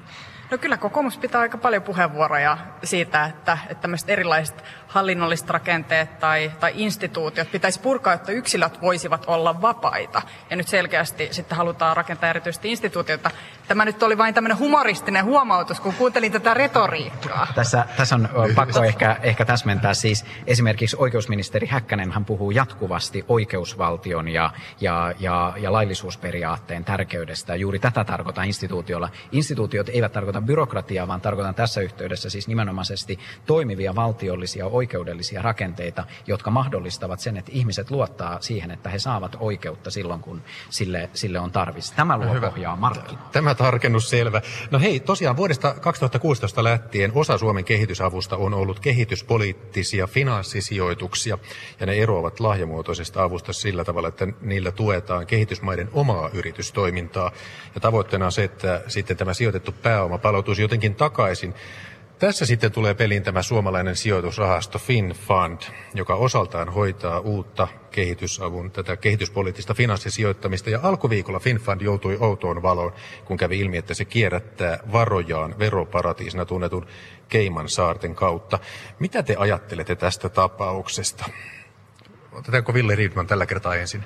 [0.51, 6.51] No kyllä kokoomus pitää aika paljon puheenvuoroja siitä, että, että tämmöiset erilaiset hallinnolliset rakenteet tai,
[6.59, 10.21] tai instituutiot pitäisi purkaa, että yksilöt voisivat olla vapaita.
[10.49, 13.31] Ja nyt selkeästi sitten halutaan rakentaa erityisesti instituutioita.
[13.67, 17.47] Tämä nyt oli vain tämmöinen humoristinen huomautus, kun kuuntelin tätä retoriikkaa.
[17.55, 24.27] Tässä, tässä on pakko ehkä, ehkä täsmentää siis esimerkiksi oikeusministeri Häkkänen hän puhuu jatkuvasti oikeusvaltion
[24.27, 24.49] ja,
[24.81, 27.55] ja, ja, ja laillisuusperiaatteen tärkeydestä.
[27.55, 29.09] Juuri tätä tarkoitan instituutiolla.
[29.31, 36.51] Instituutiot eivät tarkoita byrokratiaa, vaan tarkoitan tässä yhteydessä siis nimenomaisesti toimivia valtiollisia oikeudellisia rakenteita, jotka
[36.51, 41.51] mahdollistavat sen, että ihmiset luottaa siihen, että he saavat oikeutta silloin, kun sille, sille on
[41.51, 41.91] tarvis.
[41.91, 42.49] Tämä luo Hyvä.
[42.49, 43.29] pohjaa markkinoille.
[43.31, 44.41] Tämä tarkennus selvä.
[44.71, 51.37] No hei, tosiaan vuodesta 2016 lähtien osa Suomen kehitysavusta on ollut kehityspoliittisia finanssisijoituksia,
[51.79, 57.31] ja ne eroavat lahjamuotoisesta avusta sillä tavalla, että niillä tuetaan kehitysmaiden omaa yritystoimintaa.
[57.75, 61.53] Ja tavoitteena on se, että sitten tämä sijoitettu pääoma palautuisi jotenkin takaisin
[62.19, 65.61] tässä sitten tulee peliin tämä suomalainen sijoitusrahasto FinFund,
[65.93, 70.69] joka osaltaan hoitaa uutta kehitysavun, tätä kehityspoliittista finanssisijoittamista.
[70.69, 72.93] Ja alkuviikolla FinFund joutui outoon valoon,
[73.25, 76.87] kun kävi ilmi, että se kierrättää varojaan veroparatiisina tunnetun
[77.29, 78.59] Keiman saarten kautta.
[78.99, 81.25] Mitä te ajattelette tästä tapauksesta?
[82.31, 84.03] Otetaanko Ville Riedman tällä kertaa ensin?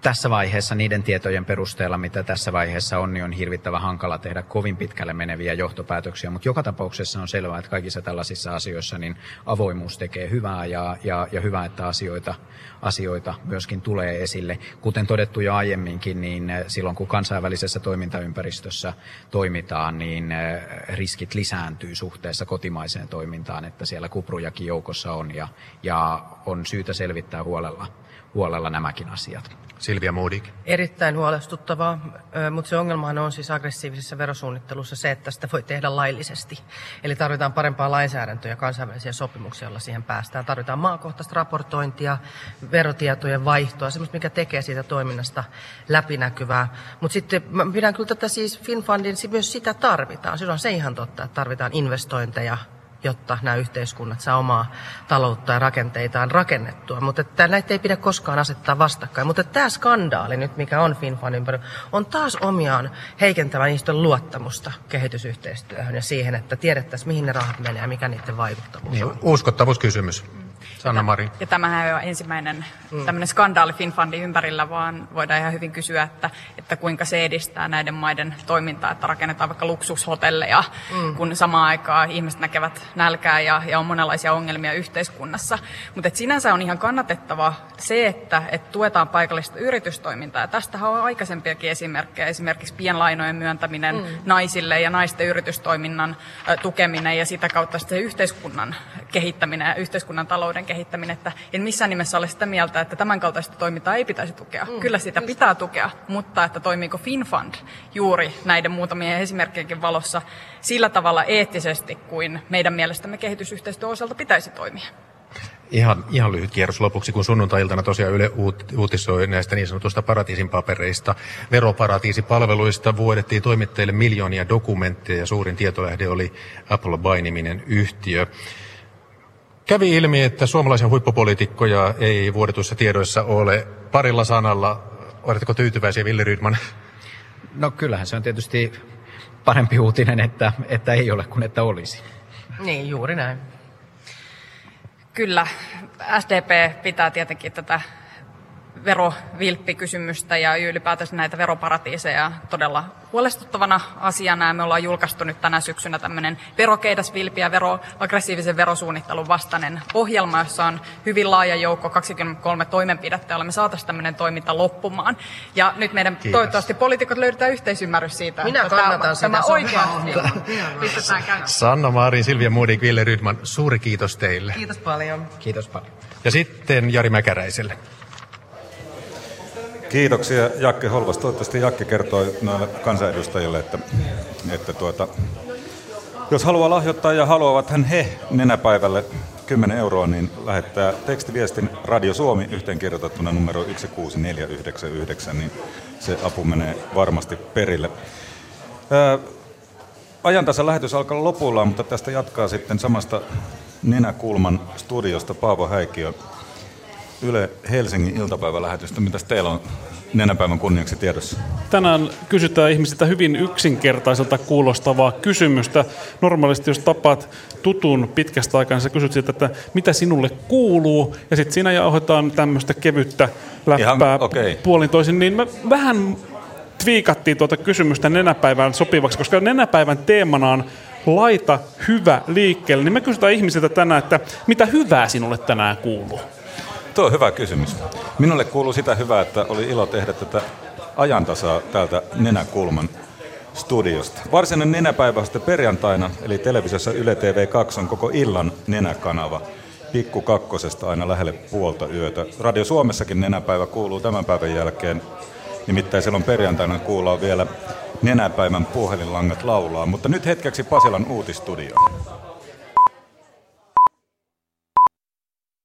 [0.00, 4.76] Tässä vaiheessa niiden tietojen perusteella, mitä tässä vaiheessa on, niin on hirvittävä hankala tehdä kovin
[4.76, 9.16] pitkälle meneviä johtopäätöksiä, mutta joka tapauksessa on selvää, että kaikissa tällaisissa asioissa niin
[9.46, 12.34] avoimuus tekee hyvää ja, ja, ja hyvä, että asioita,
[12.82, 14.58] asioita myöskin tulee esille.
[14.80, 18.92] Kuten todettu jo aiemminkin, niin silloin kun kansainvälisessä toimintaympäristössä
[19.30, 25.48] toimitaan, niin eh, riskit lisääntyy suhteessa kotimaiseen toimintaan, että siellä kuprujakin joukossa on ja,
[25.82, 27.99] ja on syytä selvittää huolella
[28.34, 29.60] huolella nämäkin asiat.
[29.78, 30.48] Silvia Moodik.
[30.66, 31.98] Erittäin huolestuttavaa,
[32.50, 36.58] mutta se ongelmahan on siis aggressiivisessa verosuunnittelussa se, että sitä voi tehdä laillisesti.
[37.02, 40.44] Eli tarvitaan parempaa lainsäädäntöä ja kansainvälisiä sopimuksia, joilla siihen päästään.
[40.44, 42.18] Tarvitaan maakohtaista raportointia,
[42.70, 45.44] verotietojen vaihtoa, semmoista, mikä tekee siitä toiminnasta
[45.88, 46.68] läpinäkyvää.
[47.00, 50.38] Mutta sitten mä pidän kyllä tätä siis FinFundin, myös sitä tarvitaan.
[50.38, 52.58] Silloin on se ihan totta, että tarvitaan investointeja
[53.04, 54.72] jotta nämä yhteiskunnat saa omaa
[55.08, 57.00] taloutta ja rakenteitaan rakennettua.
[57.00, 59.26] Mutta että näitä ei pidä koskaan asettaa vastakkain.
[59.26, 62.90] Mutta tämä skandaali nyt, mikä on FinFund ympärillä, on taas omiaan
[63.20, 68.36] heikentämään ihmisten luottamusta kehitysyhteistyöhön ja siihen, että tiedettäisiin, mihin ne rahat menee ja mikä niiden
[68.36, 69.18] vaikuttavuus niin, on.
[69.22, 70.24] Uskottavuuskysymys.
[70.80, 71.30] Sanna Marin.
[71.40, 73.04] Ja tämähän ei ole ensimmäinen mm.
[73.04, 77.94] tämmöinen skandaali FinFundin ympärillä, vaan voidaan ihan hyvin kysyä, että, että kuinka se edistää näiden
[77.94, 80.64] maiden toimintaa, että rakennetaan vaikka luksushotelleja,
[80.94, 81.16] mm.
[81.16, 85.58] kun samaan aikaan ihmiset näkevät nälkää ja, ja on monenlaisia ongelmia yhteiskunnassa.
[85.94, 90.42] Mutta sinänsä on ihan kannatettava se, että, että tuetaan paikallista yritystoimintaa.
[90.42, 94.04] Ja tästähän on aikaisempiakin esimerkkejä, esimerkiksi pienlainojen myöntäminen mm.
[94.24, 96.16] naisille ja naisten yritystoiminnan
[96.62, 98.74] tukeminen ja sitä kautta se yhteiskunnan
[99.12, 103.56] kehittäminen ja yhteiskunnan talouden kehittäminen, että en missään nimessä ole sitä mieltä, että tämän kaltaista
[103.56, 104.64] toimintaa ei pitäisi tukea.
[104.64, 107.54] Mm, Kyllä sitä pitää tukea, mutta että toimiiko FinFund
[107.94, 110.22] juuri näiden muutamien esimerkkien valossa
[110.60, 114.86] sillä tavalla eettisesti kuin meidän mielestämme kehitysyhteistyön osalta pitäisi toimia.
[115.70, 118.30] Ihan, ihan lyhyt kierros lopuksi, kun sunnuntai-iltana tosiaan Yle
[118.76, 121.14] uutisoi näistä niin sanotusta paratiisin papereista.
[121.50, 126.32] Veroparatiisipalveluista vuodettiin toimittajille miljoonia dokumentteja ja suurin tietolähde oli
[126.70, 128.26] Apple Buy-niminen yhtiö.
[129.70, 134.82] Kävi ilmi, että suomalaisia huippupoliitikkoja ei vuodetuissa tiedoissa ole parilla sanalla.
[135.22, 136.56] Oletteko tyytyväisiä, Ville Rydman?
[137.54, 138.72] No kyllähän se on tietysti
[139.44, 142.02] parempi uutinen, että, että ei ole kuin että olisi.
[142.58, 143.38] Niin, juuri näin.
[145.14, 145.46] Kyllä,
[146.18, 147.80] SDP pitää tietenkin tätä
[148.84, 154.54] verovilppikysymystä ja ylipäätänsä näitä veroparatiiseja todella huolestuttavana asiana.
[154.54, 160.64] Me ollaan julkaistu nyt tänä syksynä tämmöinen verokeidasvilpi ja vero, aggressiivisen verosuunnittelun vastainen ohjelma, jossa
[160.64, 165.16] on hyvin laaja joukko 23 toimenpidettä, jolla me saataisiin tämmöinen toiminta loppumaan.
[165.54, 166.38] Ja nyt meidän Kiitos.
[166.38, 169.42] toivottavasti poliitikot löydetään yhteisymmärrys siitä, Minä että kannatan tämä, sitä, tämä
[170.80, 171.48] pistetään käyntiin.
[171.48, 174.52] Sanna Maarin, Silvia Modig, Ville Rydman, suuri kiitos teille.
[174.52, 175.26] Kiitos paljon.
[175.38, 175.92] Kiitos paljon.
[176.24, 177.76] Ja sitten Jari Mäkäräiselle.
[179.90, 181.18] Kiitoksia Jakke Holvas.
[181.18, 183.78] Toivottavasti Jakke kertoi noille kansanedustajille, että,
[184.50, 185.08] että tuota,
[186.30, 189.04] jos haluaa lahjoittaa ja haluavat hän he nenäpäivälle
[189.46, 195.50] 10 euroa, niin lähettää tekstiviestin Radio Suomi yhteenkirjoitettuna numero 16499, niin
[196.00, 197.90] se apu menee varmasti perille.
[198.90, 199.18] Ää,
[200.66, 203.20] lähetys alkaa lopulla, mutta tästä jatkaa sitten samasta
[203.82, 206.12] Nenäkulman studiosta Paavo Häikiö.
[207.22, 209.00] Yle Helsingin iltapäivälähetystä.
[209.00, 209.60] Mitäs teillä on
[210.14, 211.36] nenäpäivän kunniaksi tiedossa?
[211.70, 215.84] Tänään kysytään ihmisiltä hyvin yksinkertaiselta kuulostavaa kysymystä.
[216.20, 217.28] Normaalisti jos tapaat
[217.62, 222.30] tutun pitkästä aikaa, niin sä kysyt siltä, että mitä sinulle kuuluu, ja sitten siinä jauhetaan
[222.30, 223.28] tämmöistä kevyttä
[223.66, 224.56] läppää Ihan, okay.
[224.62, 226.16] puolin toisin, niin mä vähän
[226.84, 230.64] twiikattiin tuota kysymystä nenäpäivään sopivaksi, koska nenäpäivän teemana on
[231.06, 231.58] laita
[231.88, 236.20] hyvä liikkeelle, niin me kysytään ihmisiltä tänään, että mitä hyvää sinulle tänään kuuluu?
[236.94, 237.76] Tuo on hyvä kysymys.
[238.18, 240.42] Minulle kuuluu sitä hyvää, että oli ilo tehdä tätä
[240.96, 242.88] ajantasaa täältä Nenäkulman
[243.54, 244.20] studiosta.
[244.32, 249.40] Varsinainen nenäpäivä sitten perjantaina, eli televisiossa Yle TV2 on koko illan nenäkanava.
[249.92, 252.26] Pikku kakkosesta aina lähelle puolta yötä.
[252.40, 255.02] Radio Suomessakin nenäpäivä kuuluu tämän päivän jälkeen.
[255.66, 257.46] Nimittäin silloin perjantaina kuullaan vielä
[258.02, 259.86] nenäpäivän puhelinlangat laulaa.
[259.86, 262.19] Mutta nyt hetkeksi Pasilan uutistudioon.